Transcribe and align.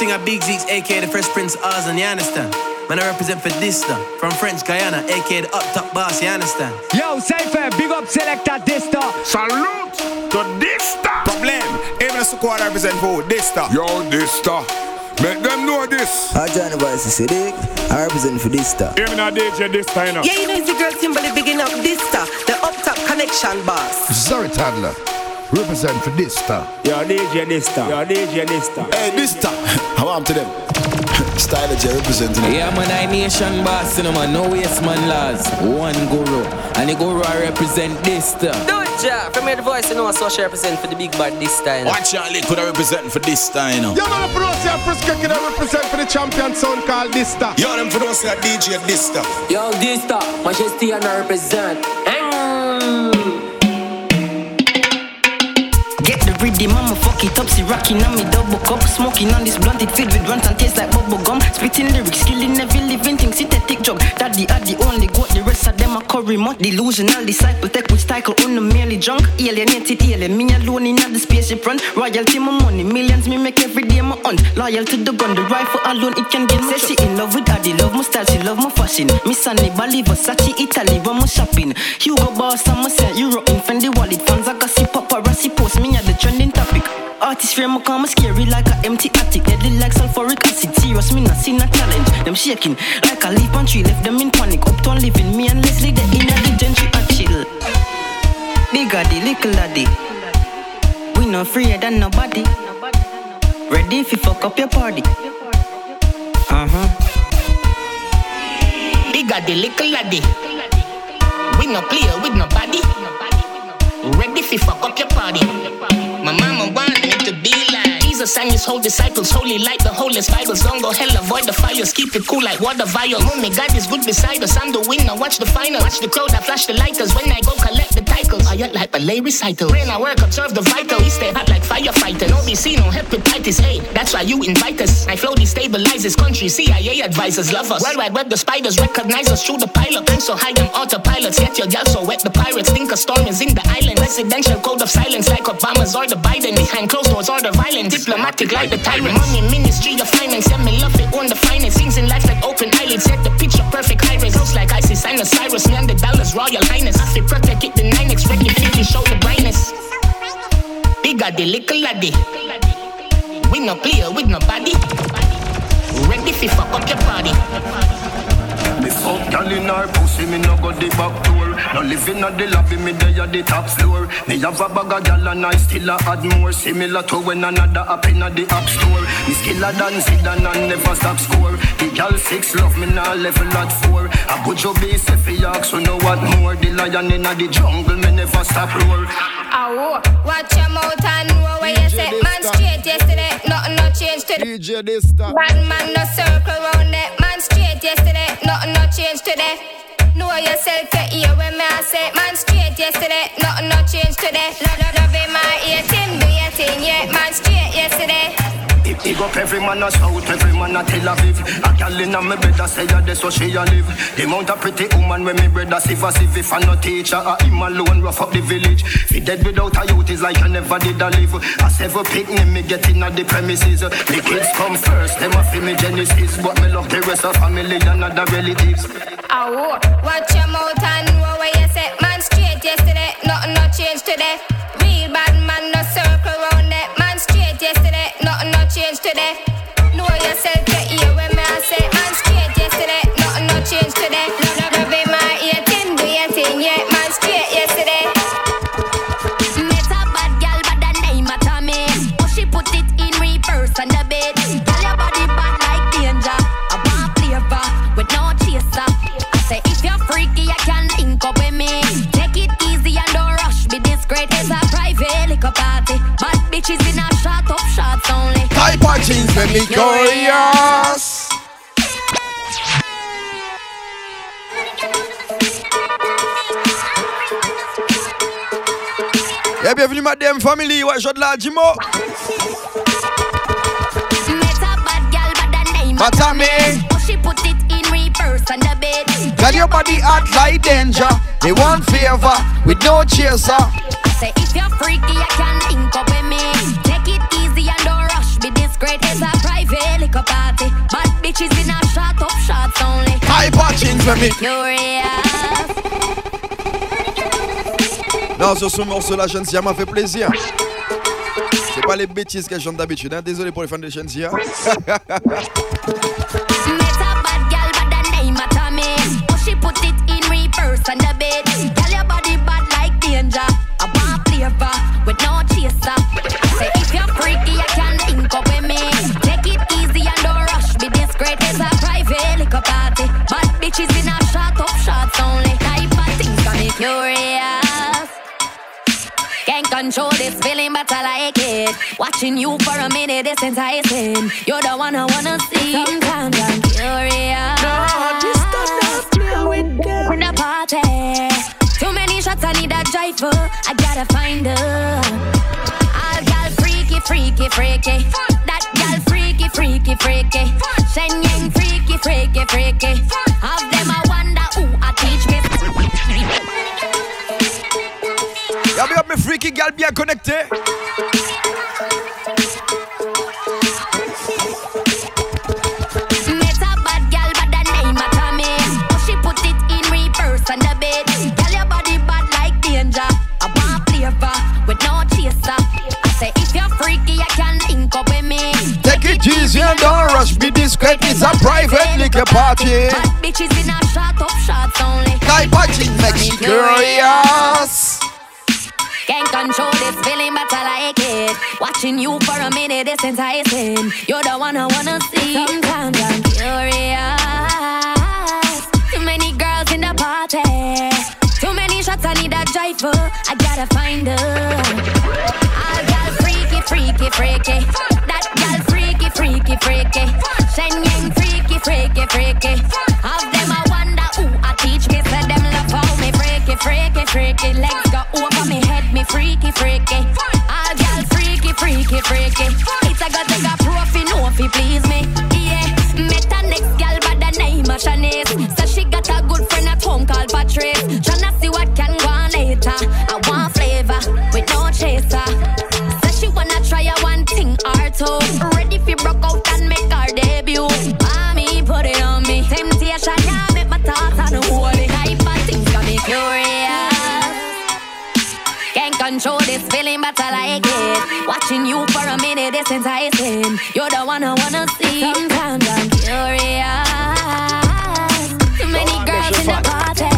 thing 0.00 0.10
at 0.12 0.24
Big 0.24 0.40
Zeeks, 0.40 0.66
aka 0.70 1.00
the 1.00 1.06
Fresh 1.06 1.28
Prince 1.28 1.54
of 1.56 1.62
Oz, 1.62 1.86
and 1.86 1.98
you 1.98 2.06
understand? 2.06 2.50
Man, 2.88 2.98
I 2.98 3.10
represent 3.10 3.40
for 3.42 3.50
Dysta 3.60 3.96
from 4.18 4.30
French 4.32 4.64
Guyana, 4.64 5.04
aka 5.08 5.42
the 5.42 5.54
up 5.54 5.62
top 5.74 5.92
boss, 5.92 6.22
you 6.22 6.28
understand? 6.28 6.74
Yo, 6.94 7.20
Cypher, 7.20 7.68
big 7.76 7.90
up 7.90 8.06
selector 8.06 8.58
Dysta. 8.64 9.02
Salute 9.24 9.94
to 10.30 10.38
Dysta. 10.58 11.29
Problem, 12.20 12.20
even 12.20 12.22
a 12.22 12.24
squad 12.24 12.60
represent 12.60 12.94
for 13.00 13.22
Dysta. 13.22 13.72
Yo, 13.72 13.86
Dysta. 14.10 14.60
Make 15.22 15.42
them 15.42 15.66
know 15.66 15.86
this. 15.86 16.34
I 16.34 16.48
join 16.48 16.70
the 16.70 16.76
voice 16.76 17.06
is 17.06 17.18
Siddiq. 17.18 17.52
I 17.90 18.02
represent 18.04 18.40
for 18.40 18.48
this 18.48 18.70
star. 18.70 18.92
Even 18.98 19.18
a 19.18 19.30
DJ 19.30 19.68
Dysta, 19.68 20.06
you 20.06 20.12
know. 20.12 20.22
Yeah, 20.22 20.40
you 20.40 20.46
know 20.48 20.54
it's 20.54 20.66
the 20.66 20.78
girl 20.78 20.92
Timberly 20.92 21.32
bigging 21.34 21.60
up 21.60 21.70
this 21.82 22.00
star, 22.08 22.26
the 22.46 22.56
up 22.62 22.76
top 22.84 22.96
connection 23.06 23.64
boss. 23.64 24.08
Sorry, 24.16 24.48
Toddler. 24.48 24.94
Represent 25.52 25.96
for 26.02 26.10
this 26.10 26.36
star. 26.36 26.66
Yo, 26.84 27.02
DJ 27.04 27.44
Dysta. 27.46 27.88
Yo, 27.88 28.04
DJ 28.04 28.46
Dysta. 28.46 28.94
Hey, 28.94 29.10
this 29.16 29.34
time, 29.40 29.56
I 29.98 30.04
want 30.04 30.26
to 30.28 30.34
them. 30.34 30.48
Style 31.38 31.74
J 31.76 31.96
representing. 31.96 32.44
Yeah, 32.52 32.70
man, 32.76 32.90
I 32.90 33.10
nation 33.10 33.64
boss, 33.64 33.96
you 33.96 34.04
know, 34.04 34.12
man. 34.12 34.32
No 34.32 34.48
waste 34.48 34.82
man 34.82 35.08
laws. 35.08 35.46
One 35.60 35.96
guru. 36.08 36.44
And 36.76 36.88
the 36.90 36.94
guru 36.94 37.22
I 37.22 37.40
represent 37.48 38.02
this 38.04 38.32
stuff. 38.32 38.56
Do 38.66 38.80
it, 38.80 38.89
ja. 39.04 39.30
From 39.32 39.46
here, 39.46 39.56
the 39.56 39.62
voice, 39.62 39.88
you 39.90 39.96
know, 39.96 40.10
so 40.12 40.28
she 40.28 40.42
represent 40.42 40.78
for 40.80 40.86
the 40.86 40.96
big 40.96 41.12
bad 41.12 41.38
this 41.40 41.60
time. 41.62 41.86
Watch 41.86 42.12
your 42.12 42.28
link, 42.30 42.46
could 42.46 42.58
I 42.58 42.66
represent 42.66 43.10
for 43.12 43.20
this 43.20 43.48
time, 43.48 43.76
you 43.76 43.82
know. 43.82 43.94
Know 43.94 44.04
the 44.04 44.28
pronounce 44.34 44.64
your 44.64 44.78
first 44.86 45.02
kick 45.02 45.22
and 45.24 45.32
I 45.32 45.50
represent 45.50 45.84
for 45.86 45.96
the 45.96 46.06
champion 46.06 46.54
sound 46.54 46.84
called 46.84 47.12
this 47.12 47.32
star. 47.32 47.54
Yo, 47.58 47.76
them 47.76 47.90
for 47.90 47.98
those 47.98 48.22
that 48.22 48.38
DJ 48.38 48.78
Dysta. 48.88 49.22
Yo, 49.50 49.70
this 49.80 50.02
star, 50.02 50.22
Majesty 50.44 50.92
and 50.92 51.04
I 51.04 51.20
represent. 51.20 51.84
Mm. 51.84 52.69
Get 56.40 56.68
mama 56.68 56.88
I'ma 56.88 56.94
fuck 56.96 57.22
it 57.22 57.38
up. 57.38 57.48
See 57.48 57.62
rocking 57.62 58.02
on 58.02 58.16
me 58.16 58.24
double 58.30 58.58
cup. 58.64 58.82
Smoking 58.82 59.30
on 59.34 59.44
this 59.44 59.58
blunt, 59.58 59.82
it 59.82 59.90
filled 59.92 60.12
with 60.12 60.26
runs 60.26 60.46
and 60.46 60.58
tastes 60.58 60.78
like 60.78 60.90
bubble 60.90 61.22
gum. 61.22 61.38
Spitting 61.52 61.92
lyrics, 61.92 62.24
killing 62.24 62.58
every 62.58 62.80
living 62.80 63.16
thing. 63.18 63.32
Synthetic 63.32 63.80
drug. 63.80 64.00
Daddy 64.16 64.48
are 64.48 64.60
the 64.60 64.76
only 64.88 65.06
goat. 65.08 65.28
The 65.28 65.42
rest 65.42 65.66
of 65.68 65.76
them 65.76 65.96
are 65.96 66.02
curry 66.02 66.38
mud. 66.38 66.58
Delusional 66.58 67.26
disciple, 67.26 67.68
tech 67.68 67.90
which 67.90 68.06
cycle 68.06 68.34
on 68.44 68.54
the 68.54 68.60
merely 68.60 68.96
drunk. 68.96 69.28
Alienated 69.38 70.02
alien, 70.02 70.36
me 70.36 70.52
alone 70.54 70.86
in 70.86 70.96
the 70.96 71.18
spaceship 71.18 71.62
front. 71.62 71.84
Royalty, 71.94 72.38
my 72.38 72.52
money, 72.52 72.84
millions 72.84 73.28
me 73.28 73.36
make 73.36 73.60
every 73.60 73.82
day 73.82 74.00
my 74.00 74.16
hunt. 74.24 74.40
Loyal 74.56 74.84
to 74.84 74.96
the 74.96 75.12
gun, 75.12 75.34
the 75.34 75.42
rifle 75.42 75.80
alone, 75.84 76.14
it 76.16 76.30
can 76.30 76.46
get 76.46 76.62
me. 76.64 76.72
Say 76.72 76.94
she 76.96 77.04
in 77.04 77.18
love 77.18 77.34
with 77.34 77.44
daddy, 77.44 77.74
love 77.74 77.92
my 77.92 78.02
style, 78.02 78.24
she 78.24 78.38
love 78.40 78.56
my 78.56 78.70
fashion. 78.70 79.08
Miss 79.26 79.44
Sunny, 79.44 79.68
Bali, 79.76 80.02
Versace, 80.02 80.58
Italy, 80.58 81.00
when 81.00 81.20
my 81.20 81.26
shopping. 81.26 81.74
Hugo 82.00 82.32
Boss, 82.34 82.66
I'm 82.66 82.84
a 82.84 82.90
set, 82.90 83.16
Euro 83.18 83.40
in 83.44 83.60
Fendi 83.60 83.94
wallet. 83.94 84.22
Fans, 84.22 84.48
I 84.48 84.58
gossip, 84.58 84.90
paparazzi 84.92 85.54
post 85.54 85.78
me 85.80 85.94
at 85.96 86.04
the 86.04 86.12
topic. 86.14 86.29
Artist 87.22 87.54
frame 87.54 87.74
me 87.74 87.80
come 87.82 88.06
scary 88.06 88.46
like 88.46 88.66
a 88.68 88.76
empty 88.84 89.10
attic. 89.14 89.44
Deadly 89.44 89.78
like 89.78 89.92
sulfuric 89.92 90.42
acid. 90.46 90.74
Serious, 90.76 91.12
me 91.12 91.20
not 91.20 91.36
seen 91.36 91.60
a 91.60 91.68
challenge. 91.68 92.08
Them 92.24 92.34
shaking 92.34 92.76
like 93.02 93.22
a 93.24 93.30
leaf 93.30 93.54
on 93.54 93.66
tree. 93.66 93.82
Left 93.82 94.02
them 94.02 94.16
in 94.20 94.30
panic. 94.30 94.62
Up 94.62 94.68
Uptown 94.74 95.00
living. 95.00 95.36
Me 95.36 95.48
and 95.48 95.62
Leslie 95.62 95.92
the 95.92 96.02
inner 96.16 96.40
the 96.44 96.56
gentry 96.56 96.88
chill. 97.14 97.44
Big 98.72 98.90
daddy, 98.90 99.20
little 99.20 99.52
daddy. 99.52 99.86
We 101.18 101.26
no 101.26 101.44
freer 101.44 101.76
than 101.78 102.00
nobody. 102.00 102.44
Ready 103.70 103.98
if 103.98 104.12
you 104.12 104.18
fuck 104.18 104.42
up 104.44 104.58
your 104.58 104.68
party. 104.68 105.02
Uh 106.48 106.66
huh. 106.72 106.88
Big 109.12 109.28
the 109.28 109.54
little 109.54 109.90
laddie. 109.90 110.22
We 111.58 111.66
no 111.66 111.82
play 111.82 112.08
with 112.22 112.34
nobody. 112.34 112.80
Ready 114.18 114.40
fi 114.40 114.56
fuck 114.56 114.82
up 114.82 114.98
your 114.98 115.08
party. 115.08 115.89
Jesus 118.20 118.36
and 118.36 118.52
his 118.52 118.66
whole 118.66 118.78
disciples, 118.78 119.30
holy 119.30 119.56
light, 119.56 119.78
the 119.78 119.88
holiest 119.88 120.30
Bibles. 120.30 120.60
Don't 120.60 120.82
go 120.82 120.92
hell, 120.92 121.08
avoid 121.16 121.44
the 121.44 121.54
fires, 121.54 121.90
keep 121.90 122.14
it 122.14 122.28
cool 122.28 122.44
like 122.44 122.60
water 122.60 122.84
vial. 122.84 123.18
Mommy, 123.20 123.48
God 123.48 123.74
is 123.74 123.86
good 123.86 124.04
beside 124.04 124.42
us. 124.42 124.58
I'm 124.60 124.72
the 124.72 124.84
winner. 124.86 125.16
Watch 125.16 125.38
the 125.38 125.46
final, 125.46 125.80
watch 125.80 126.00
the 126.00 126.08
crowd. 126.08 126.34
I 126.34 126.40
flash 126.40 126.66
the 126.66 126.74
lighters 126.74 127.14
when 127.14 127.32
I 127.32 127.40
go 127.40 127.52
collect 127.56 127.96
the 127.96 128.02
I 128.20 128.60
act 128.60 128.74
like 128.74 128.92
ballet 128.92 129.20
recital. 129.20 129.70
Brain 129.70 129.88
I 129.88 129.98
work, 129.98 130.20
observe 130.20 130.52
the 130.52 130.60
vital. 130.60 130.98
We 131.00 131.08
stay 131.08 131.32
hot 131.32 131.48
like 131.48 131.62
firefighter. 131.62 132.28
No 132.28 132.36
BC, 132.44 132.76
no 132.76 132.92
hepatitis 132.92 133.58
Hey, 133.58 133.80
That's 133.94 134.12
why 134.12 134.22
you 134.22 134.42
invite 134.42 134.78
us. 134.82 135.08
I 135.08 135.16
flow 135.16 135.32
destabilizes 135.34 136.18
country. 136.18 136.48
CIA 136.48 137.00
advisors 137.00 137.50
love 137.50 137.72
us. 137.72 137.82
Worldwide 137.82 138.12
web, 138.12 138.28
the 138.28 138.36
spiders 138.36 138.78
recognize 138.78 139.30
us 139.32 139.46
through 139.46 139.56
the 139.56 139.68
pilot. 139.68 140.04
I'm 140.10 140.20
so 140.20 140.36
high, 140.36 140.52
I'm 140.52 140.68
autopilots. 140.76 141.40
Yet 141.40 141.56
your 141.56 141.68
gal 141.68 141.86
so 141.86 142.04
wet. 142.04 142.20
The 142.20 142.28
pirates 142.28 142.70
think 142.70 142.92
a 142.92 142.96
storm 142.96 143.26
is 143.26 143.40
in 143.40 143.54
the 143.54 143.64
island. 143.64 143.98
Residential 143.98 144.60
code 144.60 144.82
of 144.82 144.90
silence 144.90 145.30
like 145.30 145.44
Obama's 145.44 145.96
or 145.96 146.06
the 146.06 146.16
Biden. 146.16 146.56
Behind 146.56 146.90
closed 146.90 147.08
doors 147.10 147.30
or 147.30 147.40
the 147.40 147.52
violent. 147.52 147.90
Diplomatic 147.90 148.52
like 148.52 148.68
the 148.68 148.78
tyrant. 148.84 149.16
Money, 149.16 149.40
ministry 149.48 149.96
of 149.96 150.08
finance. 150.10 150.44
Yeah, 150.50 150.62
me 150.62 150.76
love 150.76 150.94
it 151.00 151.08
on 151.16 151.26
the 151.26 151.36
finance. 151.36 151.74
Things 151.74 151.96
in 151.96 152.06
life 152.06 152.26
like 152.28 152.44
open 152.44 152.68
eyelids. 152.76 153.04
Set 153.04 153.24
the 153.24 153.30
picture 153.40 153.64
perfect. 153.72 154.04
High 154.04 154.20
Close 155.00 155.18
like 155.18 155.26
Cyrus. 155.26 155.64
The 155.64 155.94
dollars. 155.94 156.34
Royal 156.34 156.64
Highness. 156.66 156.96
I 157.00 157.06
feel 157.14 157.24
protect 157.24 157.64
it. 157.64 157.74
The 157.74 157.82
9x. 157.82 158.28
Ready, 158.28 158.48
50. 158.48 158.82
Show 158.82 159.02
the 159.02 159.16
brightness. 159.20 159.72
Bigger 161.02 161.30
the 161.30 161.46
little 161.46 161.80
laddie. 161.80 162.12
We 163.50 163.60
no 163.60 163.76
play 163.76 164.04
with 164.14 164.26
nobody. 164.26 164.74
Ready 166.06 166.32
fi 166.32 166.48
fuck 166.48 166.72
up 166.72 166.88
your 166.88 166.98
party. 166.98 167.89
Me 169.00 169.06
fuck 169.06 169.30
gal 169.30 169.50
in 169.50 169.64
her 169.64 169.86
pussy, 169.94 170.26
me 170.26 170.38
no 170.38 170.56
go 170.58 170.72
the 170.72 170.88
back 170.90 171.24
door. 171.24 171.56
No 171.74 171.80
living 171.80 172.22
at 172.22 172.36
the 172.36 172.46
lobby, 172.48 172.76
me 172.76 172.92
dey 172.92 173.18
at 173.18 173.32
the 173.32 173.42
top 173.42 173.68
floor. 173.70 174.08
Me 174.28 174.38
have 174.40 174.60
a 174.60 174.68
bag 174.68 174.92
of 174.92 175.04
gal 175.04 175.28
and 175.28 175.46
I 175.46 175.56
still 175.56 175.88
a 175.88 175.96
add 176.04 176.24
more. 176.36 176.52
Similar 176.52 177.02
to 177.04 177.18
when 177.20 177.42
another 177.44 177.80
up 177.88 178.06
in 178.06 178.18
the 178.18 178.46
app 178.50 178.68
store. 178.68 179.00
Me 179.26 179.32
skiller 179.40 179.72
than 179.72 180.00
Zidane 180.04 180.44
and 180.52 180.68
never 180.68 180.94
stop 180.94 181.18
score. 181.18 181.56
The 181.78 181.90
gal 181.94 182.12
six 182.18 182.54
love 182.54 182.76
me 182.76 182.86
now 182.86 183.14
level 183.14 183.48
at 183.56 183.72
four. 183.84 184.08
I 184.12 184.42
put 184.44 184.62
your 184.62 184.74
base 184.74 185.08
if 185.08 185.26
you 185.28 185.46
ask, 185.46 185.70
so 185.70 185.78
know 185.78 185.96
what 185.98 186.20
more. 186.36 186.54
The 186.56 186.70
lion 186.72 187.10
in 187.10 187.22
the 187.22 187.48
jungle, 187.50 187.96
me 187.96 188.10
never 188.12 188.44
stop 188.44 188.74
roar. 188.84 189.06
Ow, 189.52 190.02
watch 190.26 190.56
your 190.56 190.68
mouth 190.68 191.04
and 191.04 191.28
know 191.28 191.58
where 191.60 191.72
you 191.72 191.88
say. 191.88 192.10
Man 192.22 192.42
straight 192.42 192.84
yesterday, 192.84 193.32
nothing 193.48 193.76
no 193.76 193.90
change 193.96 194.24
today. 194.24 194.58
DJ 194.58 194.82
Dysta. 194.82 195.32
Bad 195.34 195.56
man 195.68 195.94
no 195.94 196.04
circle 196.04 196.60
round 196.74 196.94
it. 196.94 197.19
Straight 197.80 197.96
yesterday, 197.96 198.38
nothing 198.44 198.72
no 198.74 198.82
change 198.94 199.22
today. 199.22 199.56
Know 200.14 200.30
yourself, 200.36 200.92
you 201.12 201.20
hear 201.24 201.34
when 201.34 201.56
me 201.56 201.64
I 201.64 201.80
say. 201.80 202.10
Man 202.14 202.36
straight 202.36 202.78
yesterday, 202.78 203.32
nothing 203.40 203.70
no 203.70 203.76
change 203.86 204.16
today. 204.16 204.79
Big 209.10 209.20
up 209.22 209.36
every 209.36 209.58
man 209.58 209.82
a 209.82 209.90
South, 209.90 210.30
every 210.30 210.52
man 210.52 210.76
a 210.76 210.84
Tel 210.84 211.10
Aviv. 211.10 211.42
A 211.66 211.76
gal 211.76 212.00
inna 212.00 212.22
me 212.22 212.36
bed 212.36 212.60
a 212.60 212.68
say 212.68 212.84
a 212.84 213.02
that's 213.02 213.18
so 213.18 213.28
she 213.28 213.50
a 213.56 213.64
live. 213.64 213.90
The 214.14 214.22
amount 214.22 214.50
of 214.50 214.60
pretty 214.60 214.86
woman 214.94 215.24
when 215.24 215.34
me 215.34 215.48
bread 215.48 215.72
a 215.72 215.80
sieve 215.80 216.04
a 216.04 216.12
sieve. 216.12 216.36
If 216.36 216.52
I 216.52 216.60
no 216.60 216.76
teacher, 216.76 217.16
a 217.16 217.34
him 217.42 217.60
alone 217.60 218.02
rough 218.02 218.20
up 218.20 218.30
the 218.30 218.40
village. 218.40 218.84
Fi 218.84 219.18
dead 219.18 219.44
without 219.44 219.74
a 219.82 219.92
youth 219.92 220.10
is 220.10 220.22
like 220.22 220.40
I 220.40 220.46
never 220.46 220.78
did 220.78 221.02
a 221.02 221.10
live. 221.10 221.34
A 221.34 221.70
several 221.70 222.04
picnic 222.04 222.46
me 222.46 222.62
get 222.62 222.88
inna 222.88 223.10
the 223.10 223.24
premises. 223.24 223.80
The 223.80 224.22
kids 224.22 224.46
come 224.54 224.76
first, 224.76 225.18
them 225.18 225.32
a 225.32 225.42
fi 225.42 225.58
me 225.58 225.74
genesis. 225.74 226.40
But 226.40 226.62
me 226.62 226.68
love 226.68 226.88
the 226.88 227.00
rest 227.00 227.24
of 227.24 227.34
family 227.34 227.82
and 227.82 228.04
other 228.04 228.26
relatives. 228.30 228.86
Ow, 229.28 229.74
watch 230.06 230.34
your 230.36 230.46
mouth 230.46 230.84
and 230.86 231.10
know 231.18 231.34
where 231.34 231.50
you 231.58 231.66
say. 231.74 231.90
Man 232.00 232.22
straight 232.22 232.62
yesterday, 232.62 233.18
nothing 233.26 233.54
no 233.54 233.66
change 233.74 234.02
today. 234.06 234.38
Real 234.78 235.10
bad 235.10 235.39
change 239.02 239.12
today. 239.12 239.44
Know 239.96 240.06
yourself, 240.14 240.69
curious. 269.58 271.28
Et 279.62 279.74
bienvenue 279.74 280.00
madame 280.00 280.40
family, 280.40 280.82
ouais, 280.82 280.98
je 280.98 281.12
de 281.12 281.20
la 281.20 281.36
Jimo. 281.38 281.60
Bed. 288.80 289.36
Girl, 289.36 289.52
your 289.52 289.68
body 289.68 290.00
hot 290.00 290.24
like 290.34 290.62
danger. 290.62 291.08
They 291.42 291.52
want 291.52 291.84
favor 291.84 292.32
with 292.64 292.82
no 292.82 293.04
chaser. 293.04 293.60
Say 294.18 294.32
if 294.36 294.56
you're 294.56 294.70
freaky, 294.80 295.16
I 295.20 295.28
can 295.36 295.56
link 295.68 295.94
up 295.96 296.08
with 296.08 296.24
me. 296.24 296.40
Take 296.84 297.08
it 297.08 297.20
easy 297.36 297.68
and 297.68 297.84
don't 297.84 298.08
rush. 298.08 298.38
Be 298.38 298.50
discreet. 298.50 299.00
It's 299.02 299.20
a 299.20 299.39
private 299.70 300.00
liquor 300.00 300.22
party. 300.26 300.68
Bad 300.90 301.08
bitches 301.22 301.52
in 301.62 301.70
a 301.70 301.80
shot 301.88 302.20
up 302.20 302.30
shots 302.46 302.82
only. 302.82 303.12
Hyper 303.22 303.74
jeans 303.76 304.02
for 304.04 304.16
me. 304.16 304.30
Curious. 304.30 305.04
Non, 308.38 308.54
sur 308.56 308.70
ce 308.70 308.82
morceau-là, 308.82 309.28
Shensia 309.28 309.60
m'a 309.60 309.74
fait 309.74 309.86
plaisir. 309.86 310.30
C'est 311.74 311.82
pas 311.86 311.96
les 311.96 312.06
bêtises 312.06 312.48
qu'elle 312.48 312.60
chante 312.60 312.76
d'habitude, 312.76 313.12
hein. 313.14 313.20
Désolé 313.22 313.52
pour 313.52 313.62
les 313.62 313.68
fans 313.68 313.78
de 313.78 313.88
Shensia. 313.88 314.30
Met 314.32 314.42
a 314.46 315.20
bad 317.22 317.42
gal 317.50 317.70
by 317.72 317.84
the 317.90 318.02
name 318.12 318.36
of 318.36 318.48
Tommy. 318.50 318.96
Oh, 319.30 319.36
she 319.44 319.54
put 319.54 319.78
it 319.84 319.94
in 320.08 320.22
reverse 320.30 320.88
on 320.90 320.98
the 320.98 321.14
bed. 321.18 321.49
Control 339.90 340.10
this 340.10 340.34
feeling, 340.38 340.72
but 340.72 340.86
I 340.92 341.02
like 341.02 341.38
it. 341.38 341.74
Watching 341.98 342.36
you 342.36 342.56
for 342.60 342.78
a 342.78 342.88
minute 342.90 343.26
is 343.26 343.42
enticing. 343.42 344.30
You're 344.46 344.62
the 344.62 344.76
one 344.78 344.94
I 344.94 345.04
wanna 345.04 345.36
see. 345.50 345.72
Sometimes 345.72 346.36
I'm 346.38 346.62
curious. 346.62 347.58
No, 347.58 347.74
just 348.22 348.44
don't 348.54 349.10
play 349.10 349.44
with 349.50 349.82
them. 349.82 350.12
In 350.12 350.20
the 350.20 350.32
party. 350.38 350.78
Too 351.80 351.92
many 351.92 352.22
shots, 352.22 352.44
I 352.44 352.52
need 352.52 352.70
a 352.70 352.84
driver. 352.94 353.34
I 353.66 353.74
gotta 353.82 354.06
find 354.14 354.46
her. 354.46 355.02
All 356.06 356.22
gal 356.22 356.50
freaky, 356.62 357.00
freaky, 357.00 357.48
freaky. 357.48 358.06
That 358.46 358.62
gal 358.78 358.98
freaky, 359.10 359.48
freaky, 359.48 359.94
freaky. 359.98 360.44
Shen 360.94 361.10
Yang 361.26 361.50
freaky, 361.50 361.96
freaky, 361.98 362.44
freaky. 362.46 362.92
Have 363.42 363.79
the 377.50 377.62
name 377.74 377.96
a 377.96 378.06
Tommy. 378.14 378.44
Oh, 378.46 379.02
she 379.02 379.14
put 379.18 379.38
it 379.42 379.58
in 379.66 379.82
reverse 379.90 380.46
on 380.50 380.60
the 380.62 380.76
bed. 380.78 381.02
Girl, 381.34 381.50
your 381.50 381.66
body 381.66 381.98
bad 382.06 382.30
like 382.38 382.54
danger. 382.62 383.10
I 383.42 383.50
want 383.58 383.82
flavor 383.90 384.36
with 384.68 384.78
no 384.86 385.02
chaser. 385.10 385.58
I 385.58 386.08
say 386.18 386.30
if 386.36 386.54
you're 386.54 386.70
freaky, 386.78 387.18
I 387.18 387.26
can 387.34 387.58
link 387.68 387.96
up 387.96 388.08
with 388.08 388.24
me. 388.24 388.54
Take 388.86 389.04
it 389.10 389.26
easy 389.26 389.60
and 389.60 389.78
don't 389.80 390.06
rush. 390.14 390.36
Be 390.36 390.50
discreet, 390.52 390.98
it's 391.02 391.22
a 391.22 391.34
private 391.42 391.98
liquor 391.98 392.26
party. 392.26 392.86
Bad 392.94 393.10
bitches 393.22 393.50
in 393.58 393.70
a 393.70 393.78
shot 393.90 394.20
up 394.22 394.30
shots 394.46 394.80
only. 394.80 395.14
Of 395.14 395.76
jeans 395.76 396.00
makes 396.00 396.26
you 396.28 396.36
curious. 396.38 397.89
Can't 399.20 399.32
control 399.32 399.70
this 399.72 399.96
feeling, 400.00 400.32
but 400.32 400.48
I 400.50 400.64
like 400.64 400.98
it. 400.98 401.36
Watching 401.60 401.98
you 401.98 402.18
for 402.20 402.40
a 402.40 402.48
minute 402.54 402.88
is 402.88 403.04
enticing. 403.04 403.92
You're 404.08 404.22
the 404.22 404.36
one 404.38 404.56
I 404.56 404.64
wanna 404.64 404.98
see. 405.12 405.34
Sometimes 405.34 406.00
I'm 406.00 406.22
curious. 406.24 407.20
Too 408.88 409.04
many 409.04 409.36
girls 409.36 409.68
in 409.76 409.82
the 409.84 409.92
party. 409.92 410.40
Too 411.36 411.52
many 411.52 411.82
shots, 411.82 412.06
I 412.06 412.14
need 412.14 412.32
a 412.32 412.44
driver. 412.48 412.96
I 413.28 413.34
gotta 413.36 413.66
find 413.76 414.08
her. 414.08 414.16
All 415.68 415.82
gal 415.92 416.10
freaky, 416.24 416.60
freaky, 416.64 417.10
freaky. 417.12 417.60
That 418.08 418.24
gal 418.40 418.58
freaky, 418.72 419.10
freaky, 419.12 419.56
freaky. 419.60 420.08
Shen 420.56 420.72
Yang 420.80 421.12
freaky, 421.12 421.58
freaky, 421.60 422.04
freaky. 422.08 422.54
Have 423.04 423.28
them 423.28 423.52
I 423.52 423.60
wonder 423.68 424.08
who 424.16 424.24
I 424.40 424.56
teach 424.56 424.88
me. 424.88 425.04
Say 425.12 425.22
them 425.28 425.44
love 425.44 425.68
how 425.76 425.84
me 426.00 426.08
freaky, 426.16 426.56
freaky, 426.56 427.04
freaky. 427.04 427.52
Over 427.60 427.89
me 429.00 429.04
freaky, 429.04 429.50
freaky. 429.52 429.96
All 430.48 430.74
gal 430.76 431.02
freaky, 431.12 431.52
freaky, 431.52 432.00
freaky. 432.00 432.46
It's 432.88 433.00
a 433.00 433.10
got 433.10 433.26
to 433.28 433.42
got 433.42 433.58
profi, 433.58 434.04
no 434.04 434.30
fi 434.30 434.48
please 434.48 434.89
feeling, 459.70 460.00
but 460.00 460.18
I 460.18 460.30
like 460.30 460.66
it. 460.66 461.26
Watching 461.26 461.66
you 461.66 461.86
for 461.88 462.06
a 462.06 462.16
minute 462.18 462.54
is 462.54 462.70
enticing. 462.70 463.58
You're 463.74 463.90
the 463.90 464.02
one 464.04 464.22
I 464.24 464.34
wanna 464.34 464.66
see. 464.76 465.00
Sometimes 465.00 465.66
I'm 465.68 465.88
curious. 465.90 466.90
Too 468.58 468.68
many 468.68 468.96
girls 469.06 469.38
in 469.38 469.46
the 469.46 469.58
party. 469.64 470.10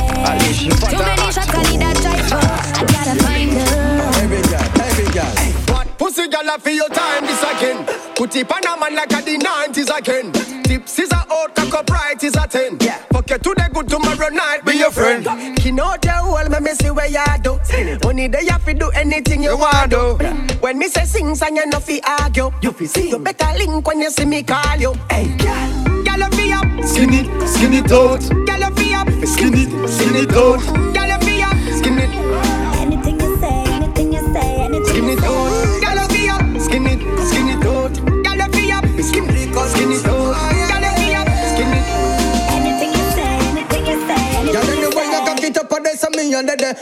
Too 0.91 1.03
many 1.05 1.27
shots, 1.33 1.53
I 1.53 1.63
need 1.69 1.85
a 1.85 1.93
driver. 2.01 2.41
I 2.75 2.83
gotta 2.93 3.15
find 3.23 3.53
her. 3.53 3.73
Every 4.25 4.43
girl, 4.51 4.69
every 4.81 5.09
girl. 5.13 5.35
What 5.73 5.87
pussy 5.99 6.29
girl 6.29 6.51
I 6.51 6.57
feel 6.59 6.75
your 6.75 6.89
time 6.89 7.25
this 7.27 7.43
again. 7.43 7.79
Put 8.17 8.35
it 8.37 8.51
on 8.51 8.67
a 8.67 8.81
man 8.81 8.95
like 8.97 9.13
a 9.13 9.23
the 9.23 9.37
90s 9.39 9.91
again. 9.97 10.33
Tips 10.65 10.99
is 10.99 11.13
a 11.13 11.17
out, 11.31 11.55
cock 11.55 11.75
up 11.75 11.91
right 11.91 12.23
is 12.23 12.37
a 12.37 12.47
10. 12.47 12.79
Yeah. 12.81 13.12
You 13.29 13.39
today, 13.39 13.69
good 13.73 13.89
tomorrow 13.89 14.29
night, 14.29 14.65
be 14.65 14.77
your 14.77 14.91
friend. 14.91 15.25
King 15.57 15.81
out 15.81 16.05
your 16.05 16.27
wall, 16.27 16.49
me 16.49 16.61
me 16.61 16.71
see 16.75 16.91
where 16.91 17.07
you 17.07 17.25
do. 17.43 17.59
Only 18.05 18.29
day 18.29 18.43
you 18.43 18.59
fi 18.59 18.73
do 18.73 18.91
anything 18.91 19.43
you 19.43 19.57
want 19.57 19.91
do. 19.91 20.19
When 20.61 20.79
me 20.79 20.89
say 20.89 21.05
sing, 21.05 21.35
song 21.35 21.57
you 21.57 21.67
no 21.67 21.81
fi 21.81 22.01
argue. 22.21 22.51
You 22.61 22.73
fi 22.73 22.87
see. 22.87 23.11
You 23.11 23.19
better 23.19 23.57
link 23.57 23.87
when 23.87 24.01
you 24.01 24.11
see 24.11 24.25
me 24.25 24.43
call 24.43 24.77
you. 24.77 24.95
Hey, 25.11 25.29
girl. 25.37 25.93
Girl, 26.05 26.29
you 26.39 26.55
up. 26.55 26.85
Skin 26.85 27.15
it, 27.15 27.49
skin 27.49 27.73
it 27.73 27.93
out. 27.93 28.21
Girl, 28.47 28.83
you 28.83 28.97
up. 28.97 29.09
Skin 29.27 29.55
it, 29.55 29.89
skin 29.89 30.17
it 30.17 30.33
out. 30.33 30.61
Girl, 30.95 31.29
you 31.29 31.45
up. 31.45 31.79
Skin 31.79 31.99
it. 31.99 32.52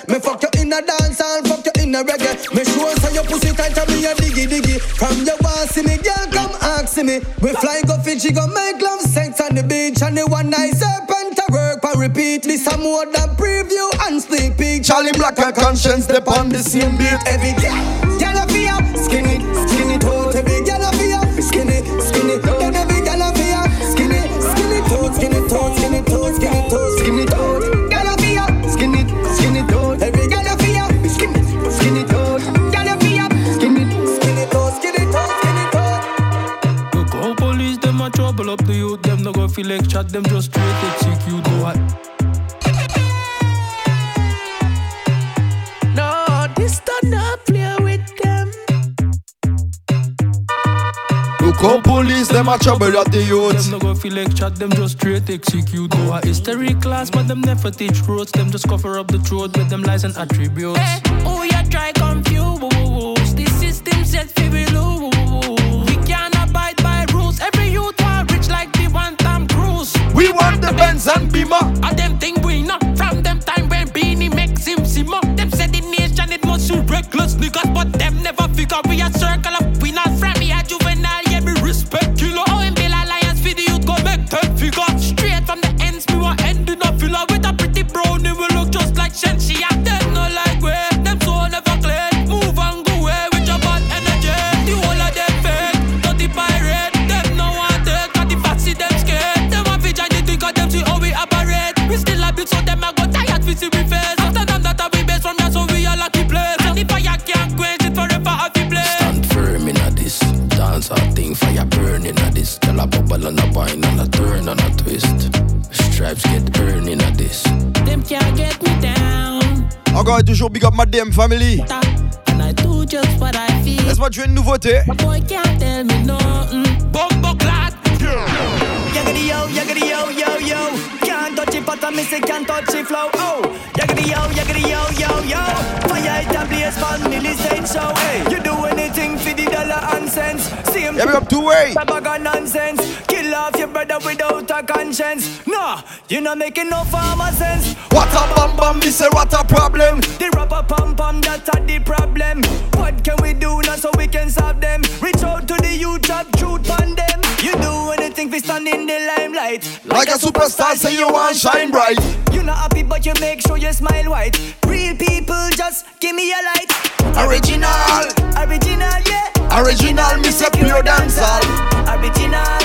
Me. 0.06 0.14
Me 0.14 0.20
fuck 0.20 0.42
you 0.42 0.62
in 0.62 0.72
a 0.72 0.80
dance 0.82 1.20
and 1.20 1.46
fuck 1.48 1.64
you 1.66 1.82
in 1.82 1.94
a 1.94 2.04
reggae. 2.04 2.54
Me 2.54 2.64
sure 2.64 2.94
so 2.96 3.10
your 3.12 3.24
pussy 3.24 3.52
tight 3.54 3.76
and 3.76 3.88
me 3.90 4.06
a 4.06 4.14
diggy 4.14 4.46
diggy. 4.46 4.80
From 4.80 5.24
your 5.24 5.36
want 5.40 5.70
see 5.70 5.82
me, 5.82 5.96
girl, 5.98 6.26
come 6.32 6.52
ask 6.60 6.96
me. 6.96 7.20
We 7.40 7.50
fly 7.54 7.82
go 7.86 7.98
Fiji, 7.98 8.32
go 8.32 8.46
make 8.46 8.80
love 8.80 9.00
sex 9.00 9.40
on 9.40 9.54
the 9.54 9.62
beach 9.62 10.02
and 10.02 10.16
the 10.16 10.26
one 10.26 10.50
night 10.50 10.74
serpent 10.74 11.36
to 11.36 11.44
work 11.50 11.84
and 11.84 12.00
repeat. 12.00 12.42
This 12.44 12.66
a 12.66 12.76
more 12.78 13.06
than 13.06 13.36
preview 13.36 13.90
and 14.06 14.20
sneak 14.20 14.56
peek. 14.56 14.84
Charly 14.84 15.12
Black 15.12 15.38
and 15.38 15.54
Konshens, 15.54 16.06
they 16.06 16.18
on 16.18 16.48
the 16.48 16.58
same 16.58 16.96
beat. 16.96 17.18
Every 17.26 17.52
girl, 17.60 18.09
feel 39.62 39.76
like 39.76 39.88
chat. 39.88 40.08
Them 40.08 40.24
just 40.24 40.50
straight 40.50 40.84
execute. 40.84 41.44
Do 41.44 41.50
what? 41.62 41.76
No, 45.94 46.46
this 46.56 46.80
don't 46.80 47.10
not 47.10 47.44
play 47.46 47.76
with 47.80 48.16
them. 48.22 48.50
Look 51.40 51.56
how 51.56 51.80
police, 51.80 52.28
them 52.28 52.48
a 52.48 52.58
trouble 52.58 52.96
at 52.98 53.10
the 53.12 53.22
youth. 53.22 53.62
Them 53.62 53.72
no 53.72 53.78
go 53.78 53.94
feel 53.94 54.14
like 54.14 54.34
chat. 54.34 54.56
Them 54.56 54.70
just 54.70 54.98
straight 54.98 55.28
execute. 55.28 55.90
Do 55.90 56.12
a 56.12 56.24
history 56.24 56.74
class, 56.74 57.10
but 57.10 57.28
them 57.28 57.40
never 57.40 57.70
teach 57.70 58.00
roads. 58.02 58.32
Them 58.32 58.50
just 58.50 58.68
cover 58.68 58.98
up 58.98 59.08
the 59.08 59.18
truth 59.18 59.56
with 59.56 59.68
them 59.68 59.82
lies 59.82 60.04
and 60.04 60.16
attributes. 60.16 60.78
Hey, 60.78 61.00
oh, 61.24 61.42
you 61.42 61.70
try 61.70 61.92
confuse. 61.92 63.34
The 63.34 63.46
system 63.58 64.04
set 64.04 64.28
fi 64.30 64.48
we 64.48 64.64
the 70.70 70.76
Benz 70.76 71.06
and 71.06 71.30
Bima, 71.30 71.60
And 71.84 71.98
them 71.98 72.18
thing 72.18 72.40
we 72.42 72.62
not 72.62 72.82
from 72.96 73.22
them 73.22 73.40
time 73.40 73.68
when 73.68 73.88
Beanie 73.88 74.34
makes 74.34 74.66
him 74.66 74.80
more 75.06 75.20
Them 75.36 75.50
said 75.50 75.72
the 75.72 75.80
nation 75.80 76.32
it 76.32 76.44
must 76.44 76.68
shoot 76.68 76.88
reckless 76.88 77.34
niggas, 77.34 77.72
but 77.74 77.92
them 77.92 78.22
never 78.22 78.48
figure 78.48 78.80
we 78.88 79.00
are 79.00 79.09
toujours 120.40 120.50
big 120.50 120.64
up 120.64 120.74
ma 120.74 120.86
DM 120.86 121.12
family. 121.12 121.60
And 122.28 122.40
I 122.42 122.52
do 122.52 122.86
just 122.86 123.20
what 123.20 123.36
I 123.36 123.46
feel. 123.62 123.84
Laisse-moi 123.86 124.08
jouer 124.10 124.24
une 124.24 124.34
nouveauté. 124.34 124.80
Boy 124.86 125.20
me 125.20 126.04
nothing. 126.06 126.64
Mm. 126.64 127.38
Clad. 127.38 127.74
Yaggedy 128.94 129.28
yo, 129.28 129.46
yaggedy 129.52 129.84
yo, 129.90 130.08
yo, 130.08 130.38
yo. 130.40 130.60
Can't 131.02 131.36
touch 131.36 131.54
it, 131.54 131.66
but 131.66 131.84
I 131.84 131.90
miss 131.90 132.10
it, 132.12 132.24
can't 132.24 132.46
touch 132.46 132.74
it, 132.74 132.86
flow. 132.86 133.10
Oh, 133.16 133.42
yaggedy 133.74 134.08
yo, 134.08 134.20
yaggedy 134.32 134.62
yo, 134.62 134.80
yo, 134.96 135.12
yo. 135.28 135.42
Fire 135.88 136.22
it 136.22 136.34
and 136.34 136.48
blaze 136.48 136.78
for 136.78 137.08
Millie 137.10 137.34
stage 137.34 137.68
show. 137.68 137.92
Hey, 137.96 138.24
you 138.30 138.40
do 138.42 138.54
anything 138.64 139.18
for 139.18 139.34
the 139.34 139.44
dollar 139.44 139.82
and 139.94 140.08
cents. 140.08 140.44
Same 140.72 140.96
Yeah, 140.96 141.04
big 141.04 141.14
up 141.16 141.28
two 141.28 141.44
way. 141.44 141.74
bag 141.74 142.06
of 142.06 142.22
nonsense. 142.22 142.80
Kill 143.30 143.38
off 143.38 143.56
your 143.56 143.68
brother 143.68 143.98
without 144.04 144.50
a 144.50 144.60
conscience. 144.60 145.46
Nah, 145.46 145.82
you 146.08 146.20
not 146.20 146.36
making 146.36 146.68
no 146.68 146.82
farmer 146.82 147.30
sense. 147.30 147.74
What 147.92 148.08
a 148.08 148.26
bam 148.34 148.56
bam, 148.56 148.78
me 148.80 148.90
say 148.90 149.06
what 149.12 149.32
a 149.32 149.44
problem. 149.44 150.00
The 150.18 150.32
rapper 150.34 150.64
pam 150.66 150.96
pam, 150.96 151.20
that's 151.20 151.48
a 151.48 151.64
the 151.64 151.78
problem. 151.78 152.42
What 152.74 153.04
can 153.04 153.14
we 153.22 153.32
do 153.34 153.60
now 153.62 153.76
so 153.76 153.92
we 153.96 154.08
can 154.08 154.30
solve 154.30 154.60
them? 154.60 154.82
Reach 155.00 155.22
out 155.22 155.46
to 155.46 155.54
the 155.54 155.72
youth, 155.72 156.02
drop 156.02 156.26
truth 156.38 156.68
on 156.72 156.96
them. 156.96 157.20
You 157.40 157.52
do 157.54 158.02
anything 158.02 158.32
for 158.32 158.40
stand 158.40 158.66
in 158.66 158.86
the 158.86 158.98
limelight. 159.16 159.62
Like 159.84 160.08
a 160.08 160.18
superstar, 160.18 160.74
say 160.74 160.96
you 160.96 161.06
want 161.06 161.36
shine 161.36 161.70
bright. 161.70 162.00
You 162.32 162.42
not 162.42 162.58
happy, 162.58 162.82
but 162.82 163.06
you 163.06 163.12
make 163.20 163.46
sure 163.46 163.56
you 163.56 163.72
smile 163.72 164.10
white. 164.10 164.34
Real 164.66 164.96
people, 164.96 165.50
just 165.54 165.86
give 166.00 166.16
me 166.16 166.32
a 166.32 166.40
light. 166.50 166.70
Original. 167.28 168.10
Original, 168.42 168.98
yeah. 169.06 169.62
Original, 169.62 170.16
me 170.18 170.32
say 170.32 170.50
pure 170.52 170.82
dancehall. 170.82 171.46
Original. 171.96 172.59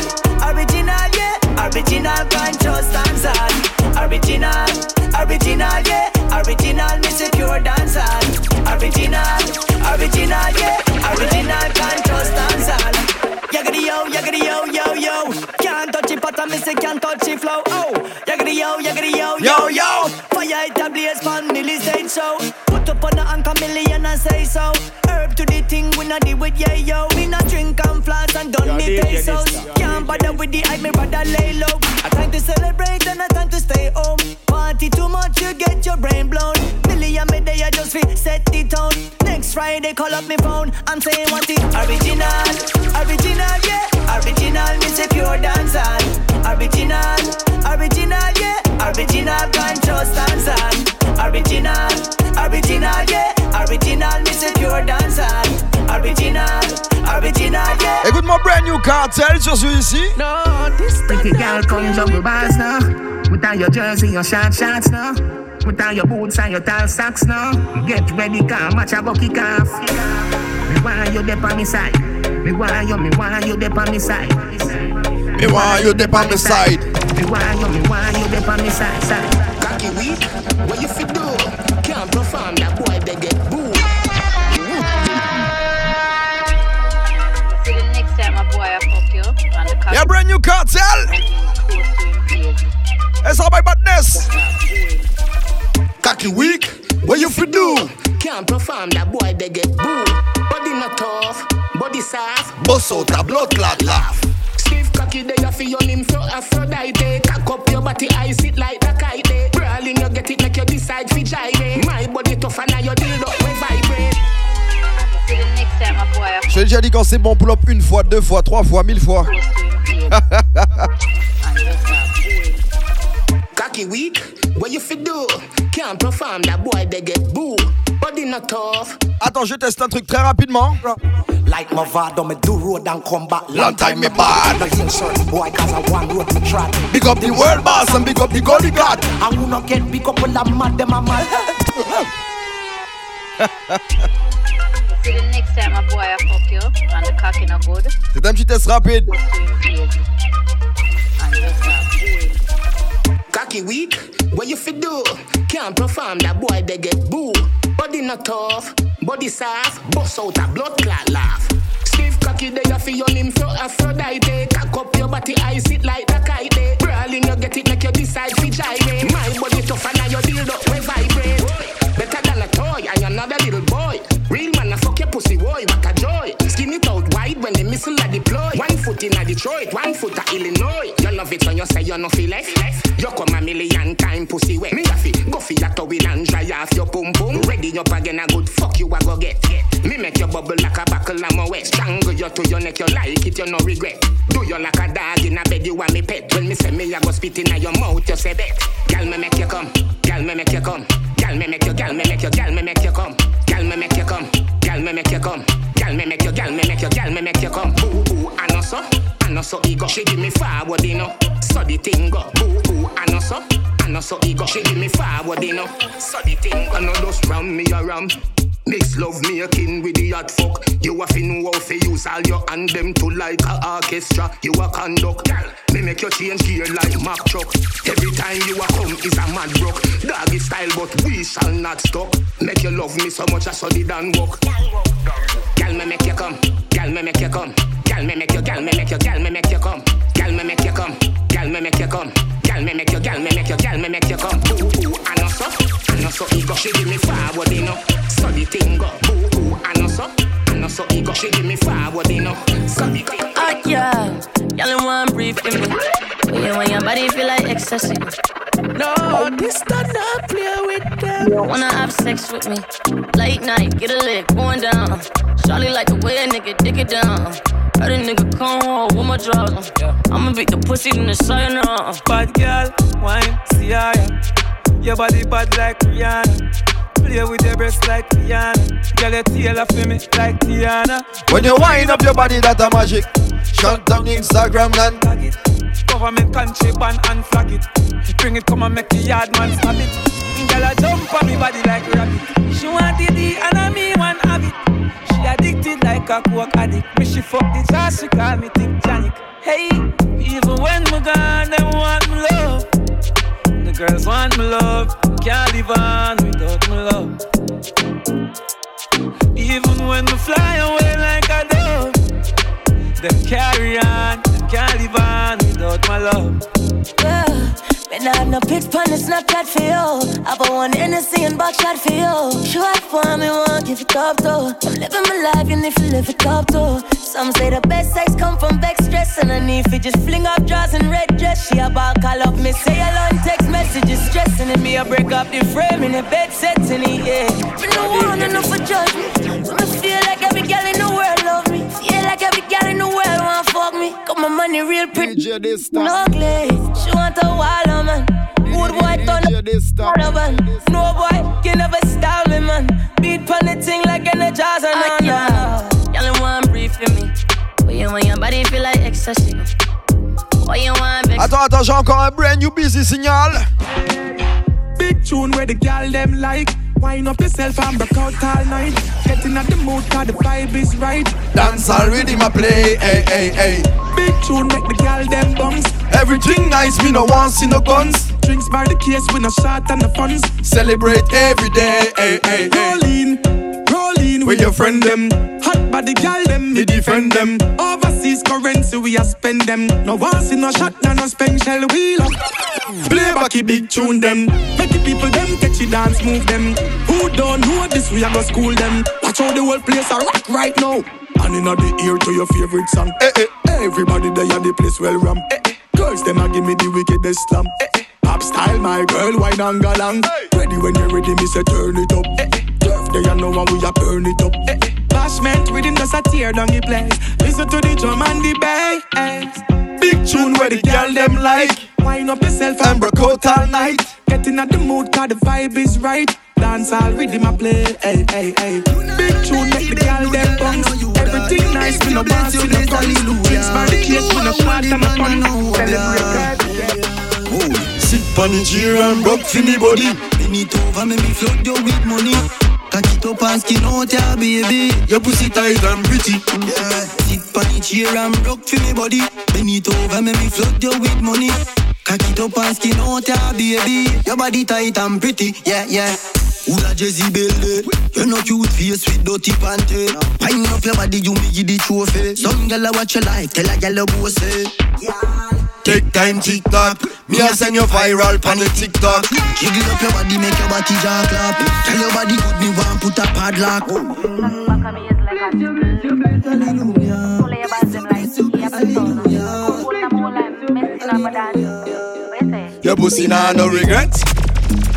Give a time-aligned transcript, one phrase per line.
[1.75, 4.07] Original, can't just dancehall.
[4.07, 4.71] Original,
[5.19, 6.07] original, yeah.
[6.39, 8.23] Original, me say pure dancehall.
[8.71, 9.43] Original,
[9.91, 10.79] original, yeah.
[11.11, 12.95] Original, can't just dancehall.
[13.51, 15.33] Yaggedy yo, yaggedy yo, yo, yo.
[15.59, 17.61] Can't touch it, but I miss it, can't touch it, flow.
[17.67, 17.91] Oh,
[18.25, 20.07] yaggedy yo, yaggedy yo, yo, yo.
[20.31, 22.37] Fire it and blaze pan Millie stage show.
[22.67, 24.71] Put up on the anchor million and say so.
[25.09, 27.07] Herb to the thing, we not deal with yeah yo.
[27.17, 29.44] Me not drink and floss and done Yo, me DJ pesos.
[30.15, 31.75] Bother with the hype, me rather lay low.
[32.05, 34.17] A time to celebrate and a time to stay home.
[34.47, 36.55] Party too much, you get your brain blown.
[36.87, 38.95] Million me day, I just fit set the tone.
[39.25, 40.71] Next Friday, call up me phone.
[40.87, 42.47] I'm saying what it original,
[43.03, 44.15] original, yeah.
[44.15, 45.37] Original, me say pure
[59.45, 60.01] cartel sur celui-ci.
[60.17, 62.79] No, this Pretty girl, come jump bars now.
[63.29, 65.13] Put on your jersey, your short shorts now.
[65.59, 67.51] Put on your boots and your tall socks now.
[67.85, 69.67] Get ready, come match a go kick off.
[70.69, 71.99] Me want you there on me side.
[72.43, 74.29] Me want you, me want you there on me side.
[75.39, 76.79] Me want you there on me side.
[77.15, 79.61] Me want you, me want you there on me side, side.
[79.61, 80.23] Cocky weak,
[80.69, 81.54] what you fit do?
[90.25, 91.05] Brand new cartel.
[93.25, 94.27] It's all my badness.
[96.01, 96.65] Cocky weak,
[97.05, 97.89] what you fit do?
[98.19, 100.07] Can't perform, that boy they get booed.
[100.49, 101.45] Body not tough,
[101.79, 102.63] body soft.
[102.65, 104.21] Bust out a blood clot laugh.
[104.57, 107.21] Stiff cocky they a feel him for Aphrodite.
[107.21, 109.51] Cock up your body, I it like a kite.
[109.51, 111.85] Brawling you get it like you decide fi gyrate.
[111.85, 114.15] My body tough and now your dildo we vibrate.
[115.27, 117.51] See the next time my boy I Je t'ai déjà dit quand c'est bon, pull
[117.51, 119.25] up une fois, deux fois, trois fois, mille fois.
[123.55, 124.19] Cocky weak,
[124.57, 125.27] what you fit do?
[125.71, 127.59] Can't perform, that boy they get booed.
[127.99, 128.97] Body not tough.
[129.21, 130.77] Attends, je teste un truc très rapidement.
[131.47, 133.49] Like my vado, me do road and come back.
[133.49, 134.59] Long time me bad.
[134.59, 136.71] No insert boy, cause I one road me trot.
[136.93, 138.99] Big up the world boss and big up the gully god.
[139.21, 141.27] I wanna get big up when I'm mad, them I'm mad.
[145.15, 147.87] See the next time my boy I fuck you on the cocky no good.
[148.13, 149.07] C'est un petit test rapide.
[153.31, 153.97] Cocky weak,
[154.33, 155.03] what you fit do?
[155.47, 157.31] Can't perform, that boy they get boo.
[157.77, 159.79] Body not tough, body soft.
[159.91, 161.47] Bust out a blood clot laugh.
[161.85, 164.47] Stiff cocky they a feel him for Aphrodite.
[164.47, 166.79] Cock up your body, I sit like a kite.
[166.79, 169.13] Brawling you get it like you decide fi gyrate.
[169.13, 171.75] My body tough and now your dildo we vibrate.
[171.95, 174.01] Better than a toy, I another little boy.
[174.29, 176.44] Real man, I fuck your pussy, boy, what a joy.
[176.65, 178.57] Skin it out wide when the missile are deployed.
[178.57, 180.97] One foot in a Detroit, one foot a Illinois.
[180.97, 182.57] You love it when you say you no feel left.
[182.97, 184.73] You come a million time pussy wet.
[184.73, 187.39] Me a fi go fi a towel and dry off your pum pum.
[187.41, 189.37] Ready up again a good fuck you a go get.
[189.85, 191.67] Me make you bubble like a buckle I'm a wet.
[191.67, 194.01] Strangle you to your neck, you like it, you no regret.
[194.29, 196.33] Do you like a dog in a bed, you want me pet.
[196.33, 198.57] When me say me a go spit in a your mouth, you say bet.
[198.87, 200.83] Girl me make you come, girl me make you come.
[201.17, 203.15] Girl me make you, girl me make you, girl me make you come.
[203.45, 204.27] Girl me make you come,
[204.61, 205.45] girl me make you come.
[205.85, 207.69] Girl me make you, girl me make you, girl me make you come.
[207.83, 208.83] Ooh ooh, I know so,
[209.21, 209.85] I know so ego.
[209.85, 211.15] She give me forward, you know.
[211.41, 212.21] So the thing go.
[212.41, 213.43] Ooh ooh, I know so,
[213.81, 214.47] I know so ego.
[214.47, 215.67] She give me forward, you know.
[215.99, 216.77] So the thing go.
[216.77, 217.83] I know just ram me a
[218.67, 220.65] Mix love making with the hot fuck.
[220.81, 224.35] You a fi know how fi use all your hand them to like a orchestra.
[224.41, 225.51] You a conduct, girl.
[225.73, 227.53] Me make you change gear like Mack truck.
[227.85, 229.81] Every time you a come is a mad rock.
[230.01, 232.15] Doggy style, but we shall not stop.
[232.41, 234.39] Make you love me so much I saw the done walk.
[235.55, 236.37] Girl, me make you come.
[236.71, 237.53] Girl, me make you come.
[237.95, 239.81] Girl, Gal me make you, gal me make you, gal me make you come.
[240.15, 240.97] Gal me make you come.
[241.29, 242.11] Gal me make you come.
[242.43, 244.37] Gal me make you, gal me make you, gal me make you come.
[244.51, 245.45] Ooh ooh, I know so,
[245.89, 246.55] I know so ego.
[246.55, 247.81] She give me forward, you know.
[248.09, 248.91] So the thing go.
[249.09, 250.11] Ooh ooh, I know so,
[250.47, 251.13] I know so ego.
[251.13, 252.35] She give me forward, you know.
[252.67, 253.33] So the thing.
[253.37, 254.21] Oh yeah,
[254.55, 255.67] y'all want brief in me.
[256.33, 257.95] Yeah, when your body feel like ecstasy.
[258.75, 261.29] No, this does not play with them.
[261.29, 262.57] You wanna have sex with me?
[263.15, 264.99] Late night, get a lick going down.
[265.47, 267.64] Charlie like the way a nigga dig it down.
[267.79, 269.63] Heard a nigga come home with my drawers on.
[269.79, 270.01] Yeah.
[270.11, 271.93] I'ma beat the pussy in the side now.
[272.05, 273.93] Bad girl, wine, see ya.
[274.81, 276.95] Your body bad like Rihanna.
[276.95, 278.95] Play with your breasts like Rihanna.
[278.97, 279.85] Girl, your tail off me
[280.17, 281.03] like Tiana.
[281.31, 283.03] When you wind up your body, that a magic.
[283.43, 285.01] Shut down Instagram, land.
[285.87, 288.17] Government country ban and flag it.
[288.17, 290.24] Bring it, come and make the yard man stab it.
[290.35, 292.53] Girl, I jump on me body like rabbit.
[292.53, 294.53] She want D and I me one it.
[295.13, 296.99] She addicted like a coke addict.
[296.99, 299.15] Me she fuck the jazz, she call me think Janik.
[299.41, 299.69] Hey,
[300.19, 302.65] even when me gone, them want me love.
[303.63, 304.95] The girls want me love.
[305.21, 307.11] Can't live on without me love.
[309.37, 311.93] Even when me fly away like a dove,
[313.01, 314.21] them carry on.
[314.21, 316.47] Them can't live on without my love.
[317.01, 317.74] Yeah.
[317.91, 320.23] Man, I have no pics on the Snapchat for you.
[320.25, 322.45] I bought one Hennessy and shot for you.
[322.45, 324.53] Short for me, won't give it up though.
[324.65, 326.81] I'm living my life, and if you live it up though.
[326.93, 330.25] Some say the best sex come from back stress, and I need to just fling
[330.25, 331.47] up drawers and red dress.
[331.47, 334.77] She about call up me, say alone text messages, stressing and me.
[334.77, 337.29] I break up the frame in the bed setting it, yeah.
[337.61, 339.45] Me no want enough for judgment.
[339.45, 341.24] So me feel like every girl in the world
[344.15, 345.29] fuck my money real pretty.
[345.71, 346.49] No ugly.
[346.79, 348.05] She want a wild man.
[348.37, 349.23] Good boy turn
[349.75, 350.35] caravan.
[350.69, 352.67] No boy can never style me, man.
[353.01, 355.93] Beat pon the thing like energizer, no, no.
[355.93, 357.11] Y'all want brief for me.
[357.65, 359.33] But you want your body feel like ecstasy.
[360.45, 363.31] Why you want big Attends, attends, j'ai encore un brand new busy signal.
[364.77, 366.49] Big tune where the gal them like.
[366.85, 368.75] Wind up yourself and break out all night.
[369.05, 371.03] Getting at the mood cause the vibe is right.
[371.33, 373.63] Dance already my play, hey, hey, hey.
[373.95, 375.65] Big tune make the gal them bounce.
[375.95, 378.11] Everything nice, me no want see no guns.
[378.21, 380.21] Drinks by the case, we no shot and the funds.
[380.47, 382.75] Celebrate every day, hey, hey, hey.
[382.77, 383.44] Rolling,
[384.05, 385.09] rolling with your friend them.
[385.41, 387.37] Hot body gal them, me defend them.
[387.59, 389.67] Overseas currency, we a spend them.
[389.85, 392.11] No want see no shot, no no spend shell wheel up.
[392.89, 394.25] Play backy big tune them.
[394.57, 396.55] Make the people them catch dance, move them.
[396.87, 398.83] Who don't know this, we a go school them.
[399.03, 400.83] Watch how the whole place a rock right now.
[401.23, 402.91] And inna the ear to your favorite song.
[403.01, 403.25] Eh, eh.
[403.63, 405.17] Everybody there at the place well ram.
[405.31, 405.53] Eh, eh.
[405.75, 407.47] Girls them a give me the wickedest slam.
[407.61, 407.83] Eh, eh.
[408.03, 410.03] Pop style, my girl, wine and galang.
[410.35, 412.05] Ready when you're ready, me say turn it up.
[412.19, 412.34] Eh, eh.
[412.95, 414.35] There, you know when we a burn it up.
[414.47, 414.71] Eh, eh.
[414.87, 416.95] Bashment within us a tear down the place.
[417.19, 418.81] Listen to the drum and the bass.
[419.79, 421.51] Big tune where the girl them like.
[421.79, 423.81] Wind up yourself and broke out all night.
[424.07, 426.09] Getting at the mood cause the vibe is right.
[426.35, 428.61] Dance all rhythm I play, hey, hey, hey.
[428.97, 430.67] Big tune make the girl them bounce.
[430.99, 432.95] Everything nice, we no bounce, we no guns.
[433.27, 435.21] Drinks by the case, we no shot and no fun.
[435.55, 436.39] Celebrate
[437.79, 439.93] Sit on the chair and broke for me body.
[440.17, 442.44] Bend it over, make me flood you with money.
[442.75, 444.67] Cock it up and skin out ya baby.
[444.91, 446.19] Your pussy tight and pretty.
[446.43, 446.83] Yeah.
[447.07, 448.99] Sit on the chair and broke for me body.
[449.31, 451.31] Bend it over, make me flood you with money.
[451.87, 453.87] Cock it up and skin out ya baby.
[454.05, 455.31] Your body tight and pretty.
[455.45, 455.95] Yeah, yeah.
[456.51, 457.63] Who la Jezebel de?
[457.95, 459.87] You no cute face with dirty panty.
[460.19, 462.17] Wind up your body, you me give the trophy.
[462.17, 465.34] Some gyal a watch your life, tell a gyal a go say.
[465.65, 466.77] Take time, TikTok.
[467.09, 469.01] Me a send you viral pan the TikTok.
[469.41, 471.41] Jiggle up your body, make your body jaw clap.
[471.65, 473.65] Tell your body good, me want put a padlock.
[482.63, 483.91] Your pussy nah no regret.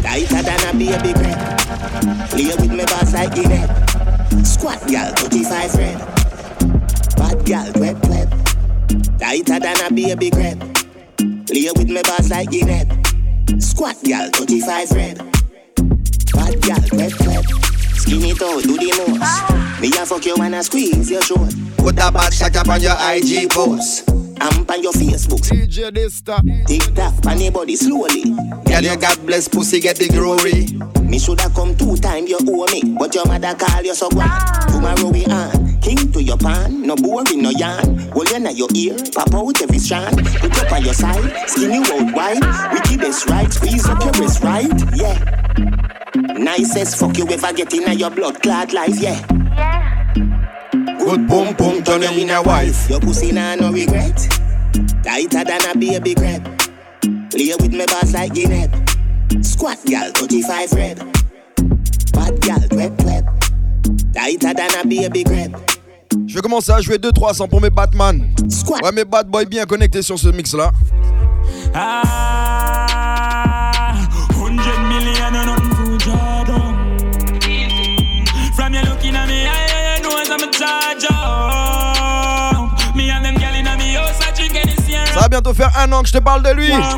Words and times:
Tighter 0.00 0.40
than 0.40 0.60
a 0.64 0.72
baby 0.72 1.12
crab. 1.12 2.30
Play 2.30 2.46
with 2.46 2.72
me 2.72 2.84
boss 2.86 3.12
like 3.12 3.34
Guinea. 3.34 3.68
Squat 4.42 4.80
girl, 4.88 5.12
35 5.12 5.74
red. 5.74 5.98
Bad 7.18 7.44
girl, 7.44 7.72
wet 7.76 8.08
wet. 8.08 8.28
Tighter 9.18 9.60
than 9.60 9.84
a 9.84 9.90
baby 9.92 10.30
crab. 10.30 10.77
Play 11.48 11.70
with 11.74 11.88
me 11.88 12.02
boss 12.02 12.30
like 12.30 12.50
Guinea. 12.50 12.84
Squat 13.58 13.96
girl, 14.04 14.28
35 14.34 14.90
red. 14.90 15.16
Bad 16.34 16.60
girl, 16.60 16.98
wet 16.98 17.20
wet. 17.20 17.44
Skin 17.96 18.22
it 18.24 18.42
out, 18.42 18.62
do 18.64 18.76
the 18.76 18.92
most. 19.08 19.80
Me 19.80 19.88
a 19.88 20.04
fuck 20.04 20.26
you 20.26 20.36
and 20.36 20.54
I 20.54 20.60
squeeze 20.60 21.10
your 21.10 21.22
throat. 21.22 21.54
Put 21.78 21.98
a 21.98 22.12
back 22.12 22.34
shot 22.34 22.54
up 22.54 22.68
on 22.68 22.82
your 22.82 22.96
IG 23.00 23.50
post. 23.50 24.27
I'm 24.40 24.66
on 24.68 24.82
your 24.82 24.92
Facebook. 24.92 25.40
DJ 25.48 25.90
Dysta. 25.90 26.40
Tick 26.66 26.94
tock 26.94 27.26
on 27.26 27.40
your 27.40 27.52
body 27.52 27.76
slowly. 27.76 28.24
Girl, 28.64 28.82
you 28.82 28.96
God 28.96 29.26
bless 29.26 29.48
pussy, 29.48 29.80
get 29.80 29.96
the 29.96 30.08
glory. 30.08 30.66
Me 31.02 31.18
shoulda 31.18 31.48
come 31.54 31.74
two 31.76 31.96
time 31.96 32.26
you 32.26 32.38
owe 32.46 32.66
me, 32.72 32.94
but 32.98 33.14
your 33.14 33.26
mother 33.26 33.54
call 33.54 33.82
you 33.82 33.94
so 33.94 34.08
grand. 34.10 34.30
Tomorrow 34.68 35.08
we 35.08 35.24
on. 35.26 35.80
King 35.80 36.12
to 36.12 36.22
your 36.22 36.36
pan, 36.36 36.82
no 36.82 36.94
boring, 36.96 37.42
no 37.42 37.50
yarn. 37.50 37.98
Hold 38.10 38.30
you 38.30 38.40
na 38.40 38.50
your 38.50 38.68
ear, 38.74 38.96
pop 39.14 39.32
out 39.32 39.62
every 39.62 39.78
strand. 39.78 40.16
Put 40.40 40.58
up 40.58 40.72
on 40.72 40.84
your 40.84 40.92
side, 40.94 41.48
skin 41.48 41.72
you 41.72 41.82
out 41.82 42.14
wide. 42.14 42.72
Wickedest 42.72 43.28
right, 43.30 43.50
squeeze 43.50 43.88
up 43.88 44.02
your 44.04 44.12
wrist 44.20 44.42
right, 44.42 44.68
yeah. 44.94 45.16
Nicest 46.36 46.98
fuck 46.98 47.16
you 47.16 47.26
ever 47.28 47.52
get 47.54 47.72
in 47.72 47.98
your 47.98 48.10
blood 48.10 48.42
clot 48.42 48.72
life, 48.74 49.00
yeah. 49.00 49.24
Good 50.98 51.26
boom 51.26 51.54
boom, 51.54 51.82
turn 51.82 52.02
you 52.02 52.22
in 52.22 52.30
a 52.30 52.42
wife. 52.42 52.88
Your 52.90 53.00
pussy 53.00 53.32
nah 53.32 53.54
no 53.54 53.72
regret. 53.72 54.16
Tighter 55.02 55.44
than 55.44 55.70
a 55.70 55.78
baby 55.78 56.14
crab. 56.14 56.44
Play 57.30 57.54
with 57.60 57.72
me 57.72 57.86
boss 57.86 58.12
like 58.12 58.34
Guinea. 58.34 58.68
Squat 59.42 59.78
gal, 59.86 60.10
35 60.12 60.72
red. 60.72 60.98
Bad 62.12 62.40
gal, 62.40 62.60
twep 62.68 62.96
twep. 62.98 63.24
Tighter 64.12 64.54
than 64.54 64.70
a 64.80 64.86
baby 64.86 65.24
crab. 65.24 65.56
Je 66.26 66.34
vais 66.34 66.40
commencer 66.40 66.72
à 66.72 66.80
jouer 66.80 66.98
2-3 66.98 67.34
sans 67.34 67.48
pour 67.48 67.60
mes 67.60 67.70
Batman. 67.70 68.34
Ouais, 68.82 68.92
mes 68.92 69.04
bad 69.04 69.28
boys 69.28 69.46
bien 69.46 69.64
connectés 69.64 70.02
sur 70.02 70.18
ce 70.18 70.28
mix 70.28 70.54
là. 70.54 70.72
Ah, 71.74 72.37
va 85.28 85.40
bientôt 85.40 85.52
faire 85.52 85.70
un 85.76 85.92
an 85.92 86.02
que 86.02 86.08
je 86.08 86.14
te 86.14 86.18
parle 86.18 86.42
de 86.42 86.50
lui. 86.50 86.68
Yeah, 86.68 86.92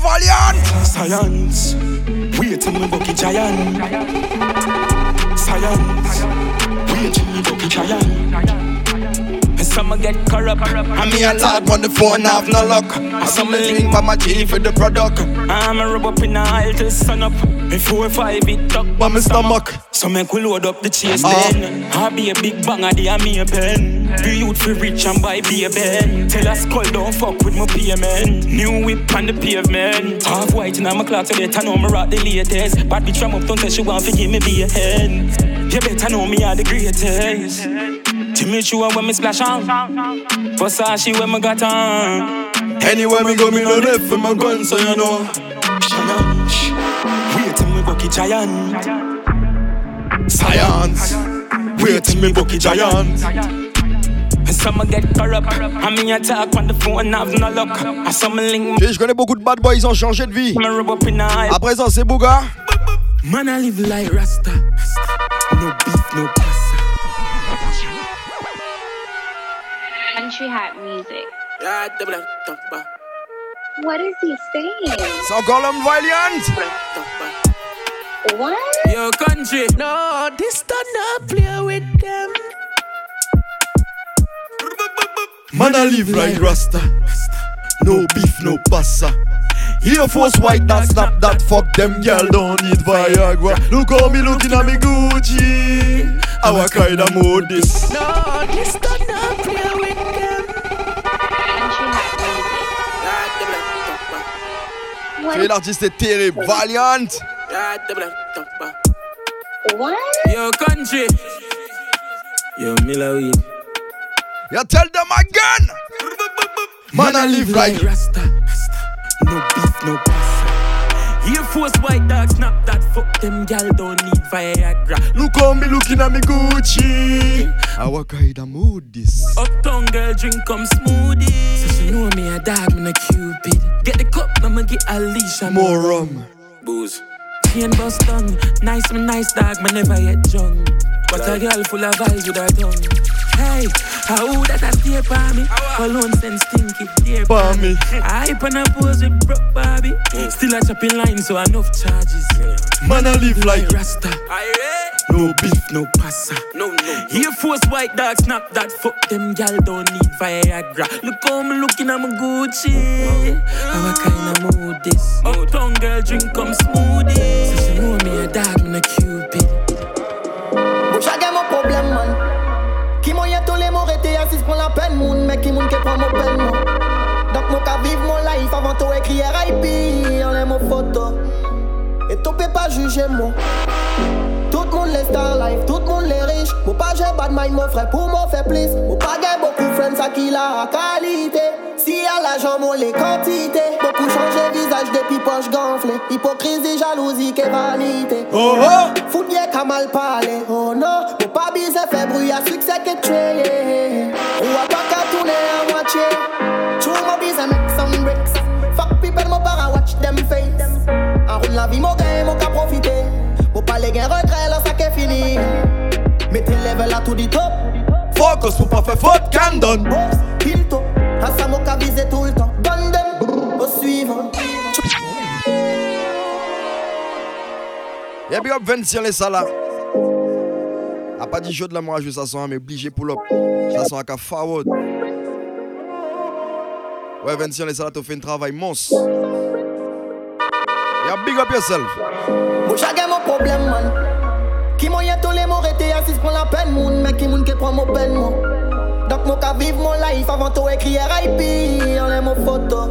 Valiant! 0.00 0.56
Science, 0.82 1.76
wait 2.38 2.60
till 2.60 2.72
me 2.72 2.86
bucky 2.88 3.14
giant. 3.14 3.54
Science, 5.36 6.24
bucky 7.44 7.68
giant. 7.68 8.73
Some 9.74 9.90
get 10.00 10.14
corrupt. 10.30 10.62
And 10.68 11.10
me 11.12 11.24
a 11.24 11.36
talk 11.36 11.68
on 11.68 11.82
the 11.82 11.90
phone, 11.90 12.24
I 12.24 12.28
have 12.40 12.48
no 12.48 12.64
luck. 12.64 12.96
I 12.96 13.26
some 13.26 13.50
link 13.50 13.92
by 13.92 14.00
my 14.00 14.14
G 14.14 14.46
for 14.46 14.60
the 14.60 14.70
product. 14.72 15.18
I'm 15.18 15.80
a 15.80 15.92
rub 15.92 16.06
up 16.06 16.22
in 16.22 16.34
the 16.34 16.38
aisle 16.38 16.72
till 16.74 16.90
sun 16.92 17.24
up. 17.24 17.32
Before 17.68 18.08
five 18.08 18.48
it 18.48 18.70
tuck 18.70 18.86
by 18.96 19.08
my 19.08 19.18
stomach. 19.18 19.72
So 19.90 20.08
make 20.08 20.32
we 20.32 20.42
load 20.42 20.64
up 20.64 20.80
the 20.80 20.88
chase 20.90 21.24
Ah. 21.24 21.48
then. 21.50 21.90
I 21.92 22.08
be 22.10 22.30
a 22.30 22.34
big 22.34 22.64
banger, 22.64 22.92
they 22.92 23.08
a 23.08 23.18
me 23.18 23.40
a 23.40 23.44
pen. 23.44 24.14
Be 24.22 24.38
youth 24.38 24.62
for 24.62 24.74
rich 24.74 25.06
and 25.06 25.20
buy 25.20 25.40
be 25.40 25.64
a 25.64 25.70
ben. 25.70 26.28
Tell 26.28 26.46
us 26.46 26.64
call 26.66 26.84
don't 26.84 27.12
fuck 27.12 27.42
with 27.42 27.56
my 27.56 27.66
payment. 27.66 28.46
New 28.46 28.84
whip 28.84 29.12
on 29.12 29.26
the 29.26 29.34
pavement. 29.34 30.22
Half 30.22 30.54
white 30.54 30.78
in 30.78 30.84
my 30.84 31.02
clock 31.02 31.26
so 31.26 31.36
better 31.36 31.64
know 31.64 31.76
me 31.76 31.88
rock 31.88 32.10
the 32.10 32.18
latest. 32.18 32.88
Bad 32.88 33.04
bitch 33.06 33.18
from 33.18 33.34
up 33.34 33.42
don't 33.42 33.58
tell 33.58 33.70
she 33.70 33.82
want 33.82 34.04
to 34.04 34.12
give 34.12 34.30
me 34.30 34.38
be 34.38 34.62
a 34.62 34.68
hand. 34.70 35.72
You 35.72 35.80
better 35.80 36.10
know 36.10 36.26
me 36.26 36.44
are 36.44 36.54
the 36.54 36.62
greatest. 36.62 38.03
Choo 38.34 38.88
when 38.94 39.06
me 39.06 39.12
splash 39.12 39.40
on. 39.40 39.62
Versace 40.56 41.18
when 41.18 41.30
me 41.30 41.40
got 41.40 41.62
on. 41.62 42.50
Anywhere 42.82 43.24
me 43.24 43.36
go, 43.36 43.50
me 43.50 43.62
no 43.62 43.78
left 43.78 44.04
for 44.04 44.18
my 44.18 44.34
gun, 44.34 44.64
so 44.64 44.76
you 44.76 44.96
know. 44.96 45.20
Wait 47.36 47.56
till 47.56 47.68
me 47.68 47.82
bucky 47.82 48.08
giant. 48.08 48.82
Science. 50.30 51.14
Wait 51.78 52.02
till 52.04 52.20
me 52.20 52.32
bucky 52.32 52.58
giant. 52.58 53.20
Some 54.50 54.82
get 54.88 55.04
corrupt. 55.14 55.46
I 55.52 55.90
mean, 55.90 56.12
I 56.12 56.18
talk 56.18 56.56
on 56.56 56.66
the 56.66 56.74
phone, 56.74 57.12
have 57.12 57.38
no 57.38 57.50
luck. 57.50 57.82
I 57.84 58.10
some 58.10 58.36
link. 58.36 58.82
Je 58.82 58.98
connais 58.98 59.14
beaucoup 59.14 59.36
de 59.36 59.44
bad 59.44 59.60
boys, 59.60 59.74
ils 59.76 59.86
ont 59.86 59.94
changé 59.94 60.26
de 60.26 60.32
vie. 60.32 60.54
À 61.50 61.58
présent, 61.60 61.88
c'est 61.88 62.04
Bouga. 62.04 62.42
Man, 63.22 63.48
I 63.48 63.60
live 63.62 63.80
like 63.80 64.12
Rasta. 64.12 64.50
No 65.52 65.72
beef, 65.84 66.14
no 66.14 66.26
pasta. 66.34 66.73
Country 70.14 70.46
hat 70.46 70.76
music. 70.80 71.24
Yeah, 71.60 71.88
double 71.98 72.14
up, 72.14 72.24
top 72.46 72.58
bar. 72.70 72.86
What 73.82 74.00
is 74.00 74.14
he 74.20 74.36
saying? 74.52 74.96
C'est 75.26 75.34
encore 75.34 75.60
l'homme 75.60 75.82
Valiant. 75.82 76.40
What? 78.38 78.56
Yo, 78.92 79.10
country. 79.10 79.66
No, 79.76 80.30
this 80.38 80.62
don't 80.68 80.86
not 80.94 81.28
play 81.28 81.60
with 81.60 82.00
them. 82.00 82.32
Man, 85.52 85.74
I 85.74 85.86
live 85.86 86.10
like 86.10 86.40
Rasta. 86.40 86.80
No 87.82 88.06
beef, 88.14 88.40
no 88.44 88.56
pasta. 88.70 89.12
Air 89.84 90.06
Force 90.08 90.38
white, 90.38 90.66
that 90.68 90.88
snap 90.88 91.20
that 91.20 91.42
fuck 91.42 91.70
them 91.74 92.00
girl 92.00 92.26
don't 92.30 92.62
need 92.62 92.78
Viagra. 92.86 93.58
Look 93.70 93.90
how 93.90 94.08
me 94.08 94.22
looking 94.22 94.52
at 94.52 94.64
me 94.64 94.74
Gucci. 94.74 96.22
Our 96.44 96.68
kind 96.68 97.00
of 97.00 97.12
mode 97.14 97.48
this. 97.48 97.90
No, 97.92 98.46
this 98.46 98.74
don't 98.74 99.00
not 99.00 99.03
music. 105.24 105.40
Tu 105.40 105.44
es 105.44 105.48
l'artiste 105.48 105.82
est 105.82 105.96
terrible. 105.96 106.44
Valiant. 106.46 107.08
Yeah, 107.50 107.78
double 107.88 108.04
up, 108.04 108.12
top 108.34 108.46
bar. 108.58 108.72
What? 109.78 109.96
Yo, 110.32 110.50
country. 110.52 111.06
Yo, 112.58 112.74
Miller 112.84 113.16
weed. 113.16 113.34
You 114.52 114.64
tell 114.68 114.88
them 114.92 115.10
again. 115.18 115.68
Man, 116.92 117.16
I 117.16 117.26
live 117.26 117.50
like 117.50 117.82
Rasta. 117.82 118.20
No 119.24 119.42
beef, 119.54 119.84
no 119.84 119.96
pasta. 120.04 120.44
Air 121.26 121.42
Force 121.44 121.72
white 121.80 122.06
dog, 122.06 122.30
snap 122.30 122.66
that. 122.66 122.84
Fuck 122.94 123.20
them, 123.20 123.46
gal 123.46 123.68
don't 123.72 124.00
need 124.04 124.22
Viagra. 124.30 124.98
Look 125.16 125.36
on 125.38 125.58
me 125.58 125.66
looking 125.66 126.00
at 126.00 126.12
me 126.12 126.20
Gucci. 126.20 127.50
Our 127.78 128.04
kind 128.04 128.38
of 128.38 128.48
mood 128.48 128.92
this. 128.92 129.24
Uptown 129.36 129.86
girl 129.86 130.12
drink 130.14 130.44
come 130.46 130.66
smoothie. 130.66 131.73
She 131.84 131.90
know 131.90 132.08
me 132.16 132.28
a 132.28 132.38
dog, 132.38 132.74
me 132.76 132.88
a 132.88 132.92
cupid. 132.94 133.60
Get 133.84 133.98
the 133.98 134.08
cup, 134.10 134.30
I'ma 134.42 134.62
get 134.62 134.82
a 134.88 134.98
leash 134.98 135.42
and 135.42 135.54
More 135.54 135.80
rum. 135.80 136.24
booze. 136.62 137.02
Chain 137.52 137.68
bust 137.72 138.00
tongue, 138.00 138.38
nice 138.62 138.90
me 138.90 139.00
nice 139.00 139.30
dog, 139.34 139.60
me 139.60 139.70
never 139.70 140.00
yet 140.00 140.22
drunk. 140.30 140.66
But 141.10 141.28
a 141.28 141.38
girl 141.38 141.62
full 141.64 141.84
of 141.84 141.94
vibes 141.96 142.26
with 142.26 142.36
her 142.40 142.48
tongue. 142.56 142.72
Hey, 143.36 143.66
how 144.06 144.42
that 144.44 144.62
a 144.62 144.70
stay 144.78 145.00
for 145.02 145.34
me? 145.34 145.46
Cologne 145.76 146.12
sense 146.14 146.42
stinky, 146.42 146.86
dear 147.02 147.26
For 147.26 147.54
me. 147.56 147.76
I 148.02 148.30
and 148.30 148.58
I 148.58 148.64
pose 148.72 149.02
with 149.02 149.18
broke 149.26 149.54
Barbie. 149.54 149.94
Still 150.30 150.54
a 150.54 150.60
chopping 150.60 150.96
line, 150.96 151.18
so 151.18 151.38
enough 151.38 151.70
charges. 151.72 152.26
Man, 152.86 153.06
I 153.06 153.14
live 153.18 153.44
like 153.44 153.68
Rasta. 153.70 154.10
No 155.10 155.32
beef, 155.40 155.70
no 155.70 155.86
pasta. 155.98 156.34
No, 156.54 156.74
no. 156.74 157.06
Air 157.10 157.30
Force 157.32 157.60
white 157.68 157.94
dog, 157.96 158.16
snap 158.18 158.50
that. 158.52 158.72
Fuck 158.72 159.08
them, 159.08 159.32
gal 159.34 159.56
don't 159.58 159.90
need 159.92 160.02
Viagra. 160.20 161.02
Look 161.02 161.22
how 161.22 161.42
me 161.42 161.56
looking 161.60 161.90
at 161.90 161.98
my 161.98 162.08
Gucci. 162.08 163.40
How 163.46 163.94
kind 163.94 164.44
of 164.44 164.56
mood 164.56 164.82
this? 164.82 165.20
Uptown 165.24 165.74
girl 165.74 166.02
drink 166.02 166.32
come 166.34 166.52
smoothie. 166.52 167.56
So 167.56 167.72
she 167.72 167.78
know 167.78 167.96
me 168.04 168.24
a 168.24 168.26
dog, 168.28 168.64
me 168.64 168.78
a 168.78 168.80
cupid. 168.80 169.63
Peine 175.34 175.34
moun 175.34 175.34
Mais 175.34 175.42
ki 175.42 175.52
moun 175.52 175.68
ke 175.68 175.76
prend 175.82 175.98
mon 175.98 176.10
peine 176.10 176.36
moi. 176.36 176.58
Donc 177.32 177.50
mon 177.50 177.58
ka 177.60 177.78
vive 177.82 178.00
mon 178.00 178.16
life 178.18 178.52
avant 178.52 178.74
tout 178.74 178.92
écrire 178.96 179.26
RIP 179.34 180.24
En 180.24 180.32
les 180.32 180.44
mots 180.44 180.58
photo. 180.68 181.14
Et 182.10 182.16
tout 182.16 182.32
peut 182.32 182.52
pas 182.52 182.68
juger 182.68 183.06
moi. 183.10 183.30
Tout 184.50 184.62
le 184.62 184.70
monde 184.70 184.88
les 184.92 185.04
star 185.04 185.36
life, 185.36 185.64
tout 185.66 185.78
le 185.78 185.84
monde 185.86 186.04
les 186.04 186.22
riches. 186.22 186.54
Mon 186.66 186.74
pas 186.74 186.94
j'ai 186.96 187.04
bad 187.16 187.32
mind 187.32 187.52
mon 187.52 187.68
frère 187.68 187.90
pour 187.90 188.08
m'en 188.08 188.28
faire 188.28 188.44
plus. 188.44 188.70
Mon 188.88 188.96
pas 188.96 189.16
j'ai 189.20 189.40
beaucoup 189.40 189.72
friends 189.74 190.00
à 190.00 190.08
qui 190.10 190.30
la 190.30 190.68
qualité. 190.70 191.40
Si 191.76 191.94
à 192.06 192.22
l'argent 192.22 192.58
mon 192.60 192.72
les 192.72 192.92
quantités 192.92 193.60
Beaucoup 193.82 194.08
changé 194.08 194.38
visage 194.52 194.92
depuis 194.92 195.18
poche 195.18 195.50
gonflée 195.50 195.98
Hypocrisie, 196.08 196.78
jalousie 196.78 197.32
que 197.34 197.42
vanité. 197.42 198.26
Oh 198.32 198.56
oh. 198.60 199.00
Fout 199.08 199.28
bien 199.28 199.48
qu'à 199.48 199.64
mal 199.64 199.88
parler, 199.88 200.44
oh 200.48 200.72
non. 200.74 201.00
Mon 201.20 201.28
pas 201.28 201.50
bise 201.52 201.76
fait 201.90 202.06
bruit 202.06 202.30
à 202.30 202.36
succès 202.46 202.80
que 202.84 203.00
tuer 203.02 204.12
Ou 204.40 204.46
à 204.46 204.68
pas 204.68 204.83
moitié 205.94 206.16
True 206.80 206.92
mon 207.06 207.18
bise 207.18 207.46
make 207.46 207.70
some 207.70 208.04
bricks. 208.04 208.32
Fuck 208.76 209.00
people 209.00 209.24
mon 209.28 209.40
para 209.42 209.70
watch 209.72 209.94
them 210.00 210.16
face. 210.28 210.88
En 211.28 211.38
roule 211.38 211.54
la 211.54 211.66
vie 211.66 211.80
mon 211.80 211.94
gain 211.94 212.24
mon 212.24 212.36
qu'à 212.36 212.48
profiter 212.50 213.04
Mon 213.54 213.62
pas 213.62 213.78
les 213.78 213.92
gains 213.92 214.04
regret 214.04 214.48
là 214.48 214.60
ça 214.64 214.72
qu'est 214.74 214.90
fini. 214.90 215.38
Mettez 216.32 216.52
level 216.52 216.92
à 216.94 217.00
tout 217.00 217.14
dit 217.14 217.28
top. 217.28 217.52
Focus 218.16 218.56
pour 218.56 218.68
pas 218.68 218.82
faire 218.82 218.98
faute, 218.98 219.22
can 219.32 219.58
done. 219.58 219.84
Boss, 219.84 220.16
kill 220.38 220.64
top 220.68 220.82
À 221.22 221.26
ça 221.38 221.48
mon 221.48 221.58
qu'à 221.64 221.76
viser 221.76 222.08
tout 222.08 222.24
le 222.24 222.32
temps. 222.32 222.52
Donne 222.62 222.92
them 222.92 223.60
au 223.60 223.66
suivant. 223.66 224.30
Y'a 228.30 228.38
up 228.38 228.62
25 228.62 229.02
les 229.02 229.12
salas. 229.12 229.44
A 231.20 231.26
pas 231.26 231.40
dit 231.40 231.52
jeu 231.52 231.68
de 231.68 231.74
la 231.74 231.80
moi, 231.80 232.00
je 232.00 232.10
ça 232.10 232.26
sent, 232.26 232.46
mais 232.48 232.56
obligé 232.56 232.90
pull 232.90 233.12
up. 233.12 233.18
Ça 233.72 233.84
sent 233.84 233.94
à 234.08 234.16
forward. 234.16 234.66
Ouais, 237.26 237.36
25 237.36 237.66
les 237.66 237.74
salas, 237.74 237.90
t'as 237.90 238.02
fait 238.02 238.14
un 238.14 238.18
travail 238.18 238.52
monstre. 238.52 238.94
Y'a 241.06 241.16
big 241.24 241.38
up 241.38 241.50
yourself. 241.50 241.88
Boucha 242.68 242.88
gen 242.94 243.08
mon 243.08 243.20
problème 243.20 243.64
man 243.70 243.92
Ki 244.78 244.88
moyen 244.88 245.16
tous 245.22 245.30
les 245.30 245.46
mots 245.46 245.60
rete 245.60 245.82
assis 245.92 246.18
pour 246.18 246.30
la 246.30 246.46
peine 246.46 246.72
moun 246.72 247.02
Mais 247.02 247.12
ki 247.12 247.28
moun 247.28 247.44
ke 247.44 247.52
prend 247.56 247.72
mon 247.72 247.86
peine 247.86 248.14
moi 248.14 248.32
Donc 249.10 249.26
mon 249.26 249.36
ka 249.36 249.52
vive 249.58 249.76
mon 249.76 249.92
life 249.92 250.28
avant 250.28 250.50
tout 250.50 250.66
écrire 250.68 251.02
RIP 251.02 252.00
En 252.00 252.08
les 252.08 252.20
mots 252.22 252.34
photo 252.44 252.90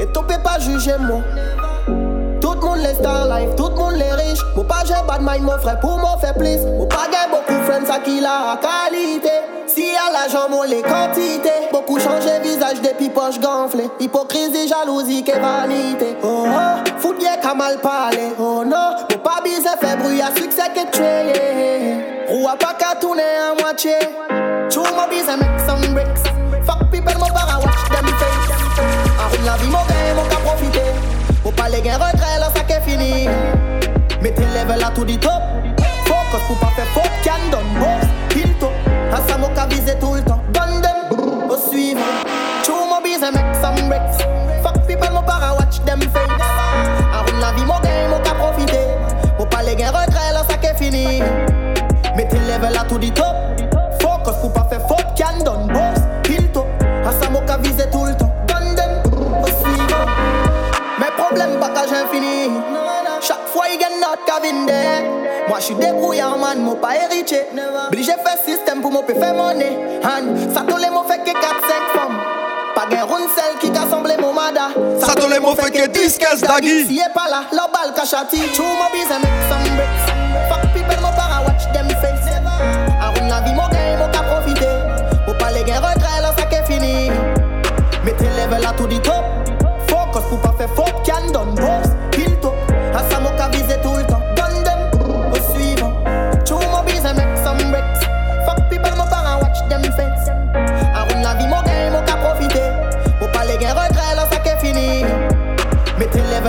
Et 0.00 0.06
peut 0.06 0.42
pas 0.42 0.60
juger 0.60 0.96
moi 1.00 1.20
Tout 2.40 2.54
le 2.54 2.60
monde 2.60 2.78
les 2.78 2.94
star 2.94 3.26
life, 3.26 3.54
tout 3.56 3.68
le 3.68 3.74
monde 3.74 3.94
les 3.94 4.12
riches. 4.12 4.42
Mon 4.56 4.64
pas 4.64 4.84
j'ai 4.86 4.94
bad 5.06 5.20
mind, 5.20 5.42
mon 5.42 5.58
frère, 5.58 5.80
pour 5.80 5.98
m'en 5.98 6.16
faire 6.18 6.34
plus. 6.34 6.58
Mon 6.78 6.86
pas 6.86 7.08
j'ai 7.10 7.30
beaucoup 7.30 7.62
friends 7.64 7.90
à 7.92 7.98
qui 7.98 8.20
la 8.20 8.58
qualité. 8.62 9.37
L'argent, 10.18 10.48
les 10.66 10.82
quantités. 10.82 11.68
Beaucoup 11.70 11.98
changé 12.00 12.40
visage 12.42 12.80
depuis 12.82 13.08
poche 13.08 13.38
gonflées. 13.38 13.88
Hypocrisie, 14.00 14.66
jalousie, 14.66 15.22
que 15.22 15.32
vanité. 15.32 16.16
Oh 16.24 16.44
oh, 16.46 16.90
fout 16.98 17.16
qu'à 17.18 17.54
mal 17.54 17.78
parler. 17.78 18.32
Oh 18.38 18.64
non, 18.64 18.96
mon 19.10 19.18
pas 19.18 19.40
bise 19.44 19.68
fait 19.80 19.96
bruit 19.96 20.20
à 20.20 20.34
succès 20.34 20.70
que 20.74 20.90
tu 20.90 21.02
es. 21.02 22.26
Roue 22.28 22.48
pas 22.58 22.74
qu'à 22.74 22.96
tourner 23.00 23.22
à 23.22 23.62
moitié. 23.62 23.98
True, 24.70 24.82
my 24.82 25.08
bise 25.08 25.28
make 25.36 25.60
some 25.66 25.94
bricks. 25.94 26.24
Fuck 26.66 26.90
people, 26.90 27.14
mon 27.14 27.28
para 27.28 27.58
watch 27.58 27.88
them 27.90 28.06
face. 28.18 28.50
En 29.20 29.46
la 29.46 29.56
vie, 29.56 29.68
mon 29.68 29.84
gain, 29.84 30.14
mon 30.16 30.24
qu'à 30.24 30.36
profiter. 30.36 30.80
Faut 31.44 31.52
pas 31.52 31.68
les 31.68 31.80
gains 31.80 31.94
retrait, 31.94 32.40
là, 32.40 32.48
ça 32.54 32.62
qu'est 32.64 32.80
fini. 32.80 33.28
Mettez 34.20 34.42
level 34.42 34.82
à 34.82 34.90
tout 34.90 35.04
dit 35.04 35.18
top. 35.18 35.30
Système 68.78 68.82
pour 68.82 68.90
moi 68.92 69.02
faire 69.06 69.34
monnaie. 69.34 69.76
Han, 70.02 70.52
ça 70.54 70.62
tous 70.68 70.76
les 70.76 70.90
mots 70.90 71.04
fait 71.08 71.18
que 71.18 71.30
4-5 71.30 71.36
femmes. 71.94 72.18
Pas 72.74 72.86
gain 72.90 73.06
celle 73.36 73.58
qui 73.58 73.70
t'a 73.70 73.88
semblé 73.88 74.14
mon 74.20 74.32
mada. 74.32 74.68
Ça 75.00 75.14
tous 75.14 75.28
les 75.28 75.40
mots 75.40 75.54
fait 75.54 75.70
que 75.70 75.86
10 75.86 76.18
15 76.18 76.40
daggy. 76.42 76.86
Si 76.86 76.98
est 76.98 77.12
pas 77.14 77.28
là, 77.28 77.42
la 77.52 77.68
balle 77.72 77.94
cachati. 77.94 78.40
True, 78.54 78.64
my 78.64 78.88
business 78.92 79.20
make 79.22 79.32
some 79.48 79.76
bricks. 79.76 80.48
Fuck 80.48 80.72
people, 80.72 81.02
mon 81.02 81.12
para 81.12 81.42
watch 81.44 81.47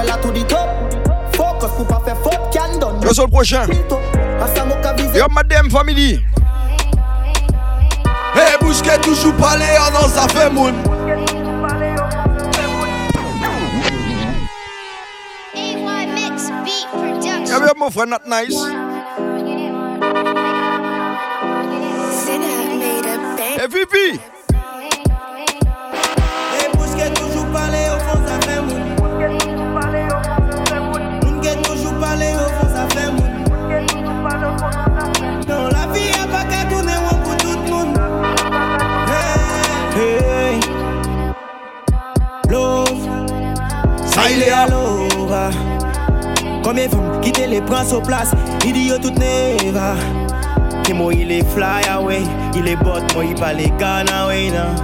Mettez 0.09 0.11
level 0.11 0.11
à 0.11 0.17
tout 0.17 0.31
dit 0.31 0.45
top. 0.45 0.69
Focus 1.33 1.69
pour 1.77 1.87
pas 1.87 2.01
faire 2.03 2.17
faute, 2.17 2.39
can 2.51 2.79
done. 2.79 2.99
Je 3.03 3.13
suis 3.13 3.21
le 3.21 3.27
prochain. 3.29 3.65
À 4.41 4.47
ça, 4.47 4.65
mon 4.65 4.75
qu'à 4.81 4.93
viser. 4.93 5.19
Yo, 5.19 5.25
madame 5.29 5.69
family. 5.69 6.21
Hey, 8.35 8.57
Bousquet, 8.61 8.99
toujours 9.01 9.33
parler, 9.35 9.65
oh 9.79 9.91
non, 9.93 10.07
ça 10.07 10.27
fait 10.27 10.49
moun. 10.49 10.75
Yeah, 17.45 17.57
yeah, 17.57 17.73
mon 17.77 17.89
frère, 17.89 18.07
not 18.07 18.27
nice. 18.27 18.55
Hey, 23.57 23.67
Vivi. 23.67 24.19
L'ova. 44.69 45.49
Combien 46.63 46.85
de 46.87 46.91
femmes 46.91 47.21
quitter 47.21 47.47
les 47.47 47.61
princes 47.61 47.93
aux 47.93 48.01
places, 48.01 48.31
idiot 48.65 48.97
tout 49.01 49.11
neva. 49.11 49.95
Et 50.89 50.93
moi 50.93 51.13
il 51.13 51.31
est 51.31 51.47
fly 51.49 51.87
away, 51.91 52.21
il 52.55 52.67
est 52.67 52.75
bot, 52.75 52.99
moi 53.13 53.23
il 53.23 53.35
pas 53.35 53.53
les 53.53 53.71
Ghana 53.77 54.25
non. 54.25 54.75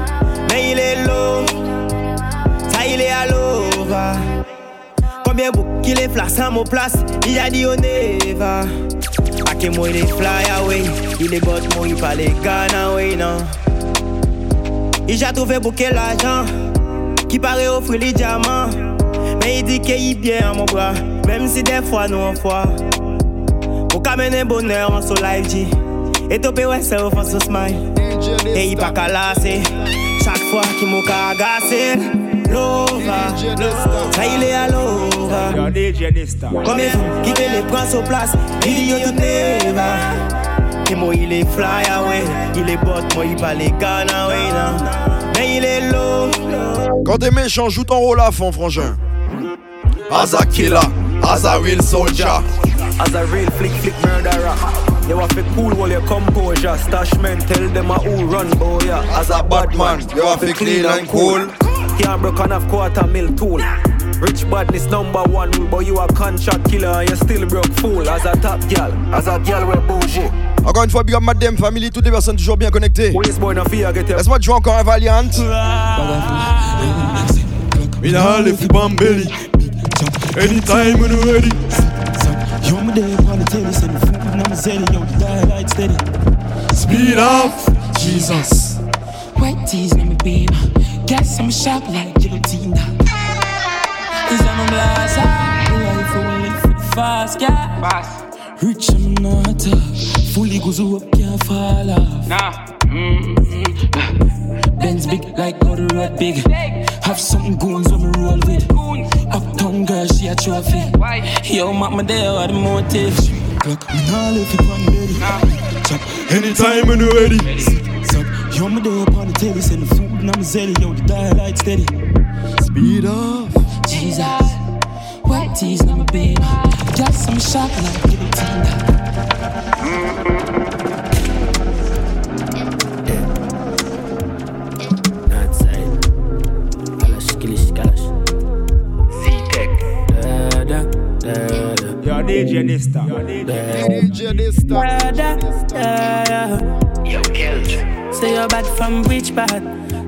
Mais 0.49 0.71
il 0.71 0.80
est 0.80 1.04
low, 1.06 1.45
ça 2.69 2.86
il 2.88 3.01
est 3.01 3.10
à. 3.10 3.25
Combien 5.23 5.51
de 5.51 5.58
boucs 5.58 5.82
qu'il 5.82 5.99
est 5.99 6.10
flash 6.10 6.39
à 6.39 6.49
mon 6.49 6.63
place, 6.63 6.97
il 7.28 7.39
a 7.39 7.49
dit 7.49 7.65
on 7.65 7.75
neva. 7.75 8.62
A 9.49 9.56
que 9.56 9.75
moi 9.75 9.89
il 9.89 9.97
est 9.97 10.08
fly 10.08 10.45
away, 10.60 10.84
il 11.19 11.34
est 11.34 11.39
bot, 11.39 11.60
moi 11.75 11.88
il 11.88 11.95
pas 11.95 12.15
les 12.15 12.34
Ghana 12.43 12.91
away 12.91 13.15
non. 13.15 13.38
Il 15.08 15.23
a 15.23 15.32
trouvé 15.32 15.60
bouquet 15.60 15.91
l'argent, 15.91 16.45
qui 17.30 17.39
paraît 17.39 17.67
offrir 17.67 17.99
les 17.99 18.13
diamants. 18.13 18.94
Mais 19.45 19.60
il 19.60 19.63
dit 19.63 19.79
qu'il 19.79 20.12
est 20.12 20.15
bien 20.15 20.49
à 20.51 20.53
mon 20.55 20.65
bras, 20.65 20.93
même 21.27 21.47
si 21.47 21.62
des 21.62 21.84
fois 21.84 22.08
nous 22.08 22.17
en 22.17 22.34
foi. 22.34 22.63
Pour 23.89 24.01
qu'amener 24.01 24.43
bonheur 24.43 24.91
en 24.91 25.03
son 25.03 25.13
live 25.13 25.47
G. 25.47 25.67
Et 26.31 26.39
topé 26.39 26.65
ouais 26.65 26.81
c'est 26.81 26.99
au 26.99 27.12
fond 27.12 27.23
son 27.23 27.39
smile. 27.39 27.93
Et 28.55 28.69
il 28.69 28.75
pas 28.75 28.89
qu'à 28.89 29.08
lasser. 29.08 29.62
Chaque 30.23 30.39
fois 30.49 30.63
qu'il 30.79 30.88
m'a 30.88 30.97
agacer. 31.29 31.99
Lova, 32.49 33.36
ça 34.15 34.25
il 34.25 34.43
est 34.43 34.53
à 34.53 34.67
l'ova. 34.67 35.51
Combien 36.65 36.89
qui 37.23 37.34
te 37.34 37.41
les 37.41 37.62
prend 37.67 37.86
sur 37.86 38.03
place, 38.03 38.34
il 38.65 38.73
dit 38.73 38.89
yo 38.89 38.97
tout 38.97 39.13
neva. 39.13 39.84
Et 40.89 40.95
moi 40.95 41.13
il 41.13 41.31
est 41.31 41.47
fly 41.51 41.86
away, 41.95 42.23
il 42.55 42.67
est 42.67 42.77
bot, 42.77 43.01
moi 43.13 43.25
il 43.25 43.36
pas 43.36 43.53
les 43.53 43.69
Ghana 43.69 44.25
away 44.25 44.49
non. 44.49 44.86
Mais 45.36 45.58
il 45.58 45.63
est 45.63 45.91
low. 45.91 46.31
Quand 47.05 47.17
t'es 47.17 47.29
méchant, 47.29 47.69
joue 47.69 47.84
ton 47.84 47.99
rôle 47.99 48.19
à 48.19 48.31
fond, 48.31 48.51
frangin. 48.51 48.95
As 50.12 50.34
a 50.34 50.46
killer, 50.46 50.80
as 51.24 51.46
a 51.46 51.60
real 51.62 51.82
soldier. 51.82 52.26
As 53.00 53.13
a 53.13 53.26
real 53.28 53.50
flick 53.52 53.72
flick 53.72 53.94
murderer. 54.04 54.56
You 55.08 55.18
have 55.18 55.30
to 55.36 55.44
cool 55.54 55.74
while 55.76 55.89
your 55.89 56.06
composure. 56.08 56.78
Stash 56.78 57.13
men 57.20 57.39
tell 57.39 57.68
them 57.70 57.91
a 57.91 58.00
who 58.00 58.26
run, 58.26 58.50
boy. 58.58 58.80
Yeah. 58.86 59.20
As 59.20 59.30
a 59.30 59.44
bad 59.44 59.76
man, 59.76 60.08
you 60.15 60.24
have 60.24 60.39
to 60.41 60.54
clean 60.54 60.86
and 60.86 61.08
cool. 61.08 61.48
Can't 61.98 62.22
broke 62.22 62.39
enough 62.39 62.68
quarter 62.70 63.08
mil 63.08 63.34
tool. 63.36 63.60
Rich 64.20 64.50
badness 64.50 64.86
number 64.88 65.24
one, 65.24 65.52
but 65.70 65.86
you 65.86 65.98
a 66.00 66.08
contract 66.13 66.70
killer 66.70 66.88
and 66.88 67.10
you 67.10 67.15
still 67.15 67.48
broke 67.48 67.72
fool. 67.74 68.08
As 68.10 68.26
a 68.26 68.34
top 68.39 68.62
girl, 68.70 68.91
as 69.13 69.28
a 69.28 69.39
girl 69.39 69.68
with 69.68 69.88
bougie. 69.88 70.30
Encore 70.65 70.84
une 70.84 70.89
fois, 70.89 71.04
big 71.04 71.15
up 71.15 71.24
madame, 71.24 71.58
family, 71.58 71.91
toutes 71.91 72.06
les 72.06 72.12
personnes 72.12 72.38
toujours 72.38 72.58
bien 72.58 72.72
connectées. 72.72 73.12
Laisse-moi 73.12 74.39
te 74.39 74.44
jouer 74.44 74.56
encore 74.56 74.76
un 74.76 74.84
Valiant. 74.84 75.30
In 78.04 78.15
all 78.15 78.48
if 78.48 78.62
you 78.62 78.68
bomb 78.68 78.96
belly. 78.96 79.28
Anytime 80.38 81.00
when 81.00 81.12
you're 81.12 81.34
ready. 81.34 81.48
Yo, 82.67 82.82
me 82.84 82.91
there 82.91 83.17
on 83.32 83.39
the 83.39 83.45
telly, 83.50 83.71
send 83.71 83.95
the 83.95 84.00
food 84.06 84.15
and 84.15 84.41
I'm 84.41 84.52
zelly, 84.52 84.91
yo, 84.91 85.00
the 85.06 85.15
dial 85.17 85.67
steady. 85.69 85.95
Speed 86.76 87.17
up, 87.17 87.54
Jesus. 87.98 88.76
White 89.39 89.65
tees, 89.65 89.93
let 89.93 90.06
me 90.06 90.15
be 90.26 90.48
Gas, 91.08 91.39
I'm 91.39 91.50
sharp 91.50 91.88
like 91.88 92.13
guillotine. 92.19 92.74
Is 92.74 94.41
I'm 94.41 94.60
a 94.60 94.67
blast, 94.67 95.17
life 95.17 96.15
away 96.15 96.50
fast, 96.93 97.39
yeah. 97.39 97.80
Fast. 97.80 98.62
Rich, 98.62 98.89
I'm 98.89 99.13
not 99.13 99.65
uh, 99.65 99.76
fully 100.34 100.60
goes 100.60 100.82
up, 100.82 101.10
can't 101.13 101.41
fall 101.45 101.89
off. 101.91 102.28
Nah. 102.28 102.52
Mm-hmm. 102.91 104.80
Benz 104.80 105.08
big 105.08 105.24
like 105.38 105.63
how 105.63 105.76
the 105.76 105.88
road 105.93 106.19
big. 106.19 106.36
Have 107.06 107.19
something 107.21 107.56
goons 107.56 107.89
when 107.89 108.12
me 108.12 108.12
roll 108.17 108.39
with. 108.45 108.65
Uptown 109.76 109.86
girl, 109.86 110.08
she 110.08 110.28
a 110.28 110.36
trophy. 110.36 110.84
Yo, 111.54 111.74
mama 111.74 112.04
there, 112.04 112.32
what 112.32 112.48
the 112.48 112.54
motive? 112.54 113.14
Clock, 113.60 113.86
me 113.90 113.96
nah 114.08 114.30
left 114.30 114.54
it 114.54 114.62
on 114.72 114.86
belly. 114.86 115.14
Chop, 115.84 116.02
anytime 116.32 116.88
when 116.88 117.00
you're 117.00 117.14
ready. 117.14 117.38
Suck, 118.06 118.26
yo, 118.56 118.70
me 118.70 118.80
there 118.82 119.04
upon 119.04 119.28
the 119.28 119.34
telly, 119.34 119.60
send 119.62 119.82
the 119.82 119.88
food 119.96 120.12
and 120.12 120.30
I'm 120.32 120.42
zelly, 120.42 120.80
yo, 120.80 120.94
the 120.94 121.02
dial 121.04 121.36
light 121.36 121.58
steady. 121.58 121.86
Speed 122.64 123.06
up. 123.06 123.50
Jesus, 123.90 124.54
white 125.24 125.54
tees, 125.56 125.84
let 125.84 125.98
me 125.98 126.06
be. 126.12 126.36
Gas, 126.96 127.28
I'm 127.28 127.40
sharp 127.40 127.72
like 127.84 128.02
guillotine. 128.04 128.66
DJ 142.36 142.67
Dysta. 142.67 143.02
DJ 143.02 144.34
Dysta. 144.36 144.76
Yo, 147.06 147.21
Kelt. 147.32 148.13
Say 148.13 148.34
you're 148.34 148.48
bad 148.50 148.65
from 148.76 149.04
which 149.04 149.34
part? 149.34 149.63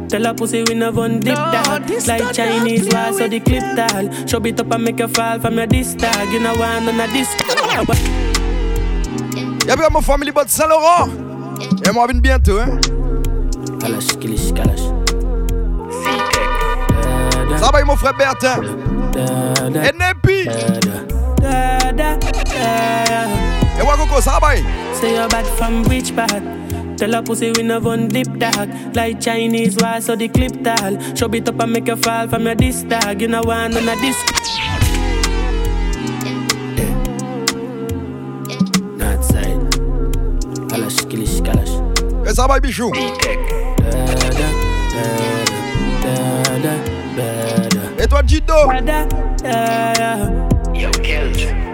Tell 0.09 0.25
a 0.25 0.33
pussy 0.33 0.63
we 0.67 0.73
no 0.73 0.91
one 0.91 1.19
dip 1.21 1.35
that 1.35 2.05
Like 2.07 2.33
Chinese 2.33 2.87
war 2.93 3.13
so 3.13 3.27
the 3.27 3.39
clip 3.39 3.63
tall 3.75 4.09
Show 4.25 4.45
it 4.45 4.59
up 4.59 4.71
and 4.73 4.83
make 4.83 4.99
you 4.99 5.07
fall 5.07 5.39
from 5.39 5.57
your 5.57 5.67
disc 5.67 5.97
tag 5.97 6.31
You 6.33 6.39
know 6.39 6.53
on 6.61 6.85
disc 7.13 7.37
Y'a 9.67 9.75
bien 9.75 9.89
mon 9.91 10.01
family 10.01 10.31
bot 10.31 10.47
Saint-Laurent. 10.47 11.09
Et 11.85 11.91
moi, 11.91 12.07
vient 12.07 12.21
bientôt, 12.21 12.59
hein. 12.59 12.79
Kalash, 13.79 14.17
kilish, 14.17 14.53
kalash 14.53 14.79
Ça 17.59 17.69
va, 17.73 17.83
mon 17.83 17.95
frère 17.97 18.13
Bertin? 18.17 18.61
Et 19.83 19.91
Nepi? 19.93 21.16
Et 23.79 23.83
Wakoko, 23.83 24.21
ça 24.21 24.39
va. 24.41 24.55
Say 24.93 25.13
you're 25.13 25.27
bad 25.27 25.45
from 25.45 25.83
which 25.83 26.15
part? 26.15 26.41
Tell 26.97 27.13
a 27.13 27.21
pussy 27.21 27.51
we 27.55 27.61
no 27.63 27.79
one 27.79 28.07
dip 28.07 28.27
dog. 28.39 28.69
Like 28.95 29.21
Chinese 29.21 29.77
war 29.79 30.01
so 30.01 30.15
the 30.15 30.27
clip 30.29 30.63
tall. 30.63 30.97
Show 31.15 31.31
it 31.33 31.47
up 31.47 31.59
and 31.59 31.73
make 31.73 31.87
you 31.87 31.95
fall 31.95 32.27
from 32.27 32.45
your 32.45 32.55
disc 32.55 32.87
tag 32.87 33.21
You 33.21 33.27
know 33.27 33.41
one 33.43 33.77
on 33.77 33.87
a 33.87 33.95
disc 34.01 34.25
North 38.97 39.23
side 39.23 39.61
Kalash, 40.69 41.05
kilish, 41.07 41.41
kalash. 41.43 42.27
Et 42.27 42.33
ça 42.33 42.47
va, 42.47 42.59
bichou. 42.59 42.91
Et 47.99 48.07
toi, 48.07 48.21
Jido. 48.25 48.53
Yo. 50.77 50.91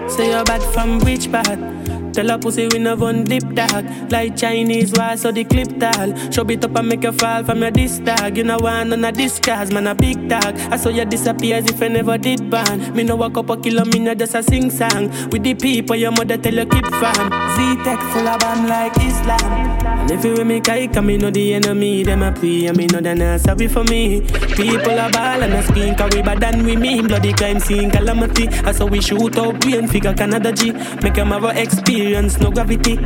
Say 0.08 0.30
you're 0.30 0.44
bad 0.44 0.62
from 0.72 0.98
which 1.00 1.30
part? 1.30 1.83
Tell 2.14 2.30
a 2.30 2.38
pussy 2.38 2.68
we 2.68 2.78
no 2.78 2.94
one 2.94 3.24
dip 3.24 3.42
dog. 3.54 3.84
Like 4.08 4.36
Chinese 4.36 4.92
war 4.96 5.16
so 5.16 5.32
the 5.32 5.42
clip 5.42 5.80
tall. 5.80 6.14
Show 6.30 6.48
it 6.48 6.64
up 6.64 6.76
and 6.76 6.88
make 6.88 7.02
you 7.02 7.10
fall 7.10 7.42
from 7.42 7.62
your 7.62 7.72
disc 7.72 8.04
tag 8.04 8.36
You 8.36 8.44
know 8.44 8.58
one 8.58 8.92
on 8.92 9.04
a 9.04 9.10
disc 9.10 9.42
cause 9.42 9.72
man 9.72 9.88
a 9.88 9.96
big 9.96 10.28
dog. 10.28 10.56
I 10.70 10.76
saw 10.76 10.90
you 10.90 11.04
disappear 11.04 11.56
as 11.56 11.68
if 11.68 11.82
I 11.82 11.88
never 11.88 12.16
did 12.16 12.48
ban 12.48 12.94
Me 12.94 13.02
up 13.10 13.50
a 13.50 13.56
kilo, 13.56 13.84
me 13.86 13.98
no 13.98 14.14
just 14.14 14.36
a 14.36 14.44
sing 14.44 14.70
song. 14.70 15.08
With 15.30 15.42
the 15.42 15.54
people 15.54 15.96
your 15.96 16.12
mother 16.12 16.36
tell 16.36 16.54
you 16.54 16.66
keep 16.66 16.86
from 16.86 17.30
Z-Tech 17.56 17.98
full 18.12 18.28
of 18.28 18.38
bomb 18.38 18.68
like 18.68 18.96
Islam. 18.98 19.84
And 20.04 20.10
if 20.10 20.24
you 20.24 20.34
with 20.34 20.46
me 20.46 20.60
kike, 20.60 21.02
me 21.04 21.16
know 21.16 21.30
the 21.30 21.54
enemy 21.54 22.02
Them 22.02 22.22
a 22.22 22.30
pray 22.30 22.66
and 22.66 22.76
me 22.76 22.86
know 22.86 23.00
they 23.00 23.14
not 23.14 23.40
sorry 23.40 23.66
for 23.66 23.82
me. 23.84 24.20
People 24.54 25.00
are 25.00 25.10
ball 25.10 25.42
and 25.42 25.54
a 25.54 25.62
skin 25.62 25.94
Cause 25.96 26.14
we 26.14 26.22
bad 26.22 26.40
than 26.40 26.62
we 26.64 26.76
mean. 26.76 27.08
Bloody 27.08 27.32
crime 27.32 27.58
scene 27.58 27.90
calamity. 27.90 28.46
I 28.48 28.72
saw 28.72 28.86
we 28.86 29.00
shoot 29.00 29.36
out 29.38 29.60
brain 29.60 29.88
figure 29.88 30.14
Canada 30.14 30.52
G. 30.52 30.72
Make 31.02 31.14
them 31.14 31.28
have 31.28 31.44
a 31.44 31.54
experience, 32.04 32.38
no 32.38 32.50
gravity. 32.50 32.96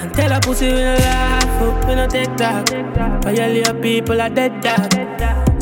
And 0.00 0.12
Tell 0.14 0.32
a 0.32 0.40
pussy 0.40 0.66
we 0.66 0.72
no 0.72 0.94
laugh, 0.94 1.44
oh, 1.62 1.88
we 1.88 1.94
no 1.94 2.06
take 2.06 2.36
talk 2.36 2.68
Violate 3.22 3.80
people 3.80 4.20
are 4.20 4.28
dead 4.28 4.60
dog? 4.60 4.92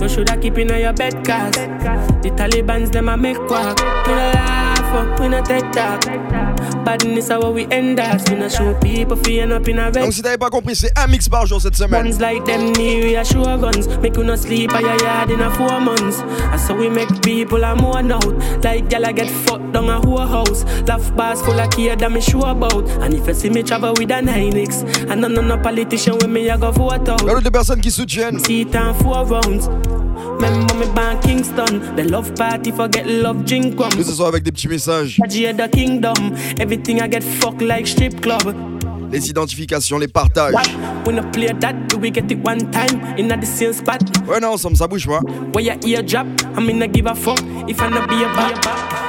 You 0.00 0.08
shoulda 0.08 0.36
keep 0.38 0.58
in 0.58 0.68
your 0.68 0.92
bed 0.92 1.24
cause 1.24 1.54
The 1.54 2.32
Taliban's 2.36 2.90
them 2.90 3.08
a 3.08 3.16
make 3.16 3.38
quack. 3.46 3.78
We 4.06 4.12
no 4.12 4.32
laugh, 4.34 5.18
oh, 5.20 5.22
we 5.22 5.28
no 5.28 5.42
take 5.42 5.70
talk 5.72 6.39
Badness 6.84 7.28
how 7.28 7.50
we 7.50 7.66
end 7.70 8.00
us 8.00 8.28
We 8.30 8.36
no 8.36 8.48
show 8.48 8.74
people 8.80 9.16
feeling 9.16 9.52
up 9.52 9.68
in 9.68 9.78
a 9.78 9.90
red. 9.90 10.02
Donc 10.02 10.12
si 10.12 10.22
t'avais 10.22 10.38
pas 10.38 10.50
compris, 10.50 10.76
c'est 10.76 10.90
un 10.98 11.06
mix 11.06 11.28
par 11.28 11.46
jour 11.46 11.60
cette 11.60 11.76
semaine. 11.76 12.04
Guns 12.04 12.18
like 12.20 12.44
them 12.44 12.72
near 12.72 13.04
we 13.04 13.16
assure 13.16 13.58
guns. 13.58 13.88
Make 14.02 14.16
you 14.16 14.24
no 14.24 14.36
sleep 14.36 14.72
at 14.74 14.80
your 14.80 15.00
yard 15.02 15.30
in 15.30 15.40
a 15.40 15.50
four 15.50 15.80
months. 15.80 16.20
And 16.52 16.60
so 16.60 16.74
we 16.74 16.88
make 16.88 17.08
people 17.22 17.62
a 17.64 17.74
mourn 17.74 18.12
out. 18.12 18.24
Like 18.64 18.88
gal 18.88 19.06
I 19.06 19.12
get 19.12 19.30
fucked 19.30 19.72
down 19.72 19.88
a 19.88 20.00
whole 20.00 20.26
house. 20.26 20.64
Laugh 20.86 21.14
bars 21.16 21.42
full 21.42 21.58
of 21.58 21.70
kid 21.70 22.00
that 22.00 22.10
me 22.10 22.20
sure 22.20 22.48
about. 22.48 22.88
And 23.02 23.14
if 23.14 23.26
you 23.26 23.34
see 23.34 23.50
me 23.50 23.62
travel 23.62 23.94
with 23.98 24.10
an 24.10 24.26
Hynix 24.26 24.82
And 25.10 25.20
none 25.20 25.36
of 25.36 25.44
no 25.44 25.58
politician 25.58 26.14
with 26.14 26.28
me 26.28 26.50
I 26.50 26.56
go 26.56 26.70
vote 26.70 27.08
out. 27.08 27.22
Y'a 27.22 27.40
de 27.40 27.50
personnes 27.50 27.80
qui 27.80 27.90
soutiennent. 27.90 28.40
See 28.46 28.62
it 28.62 28.72
four 29.02 29.24
rounds 29.26 29.68
Remember 30.40 30.74
me 30.74 30.86
ban 30.94 31.18
Kingston 31.20 31.80
The 31.96 32.04
love 32.04 32.34
party 32.34 32.72
forget 32.72 33.06
love 33.06 33.44
drink 33.44 33.78
rum 33.78 33.90
Que 33.90 34.02
ce 34.02 34.12
soit 34.12 34.28
avec 34.28 34.42
des 34.42 34.52
petits 34.52 34.68
messages. 34.68 35.18
The 35.28 35.70
kingdom 35.70 36.34
Everything 36.58 37.02
I 37.02 37.08
get 37.08 37.22
fucked 37.22 37.60
like 37.60 37.86
strip 37.86 38.20
club 38.22 38.54
Les 39.12 39.28
identifications, 39.28 39.98
les 39.98 40.06
partages. 40.06 40.54
We 41.04 41.12
no 41.12 41.22
play 41.32 41.52
that, 41.60 41.88
do 41.88 41.98
we 41.98 42.12
get 42.12 42.30
it 42.30 42.38
one 42.46 42.70
time 42.70 43.18
in 43.18 43.26
the 43.26 43.44
same 43.44 43.72
spot? 43.72 44.00
Ouais, 44.28 44.38
non, 44.38 44.52
ensemble, 44.52 44.76
ça 44.76 44.86
bouge 44.86 45.08
pas. 45.08 45.20
Where 45.52 45.64
your 45.64 45.74
ear 45.84 46.04
drop, 46.04 46.28
I 46.56 46.60
mean, 46.60 46.80
I 46.80 46.86
give 46.86 47.06
a 47.06 47.14
fuck 47.16 47.40
if 47.66 47.82
I 47.82 47.88
not 47.88 48.08
be 48.08 48.22
a 48.22 48.28
bad. 48.36 48.99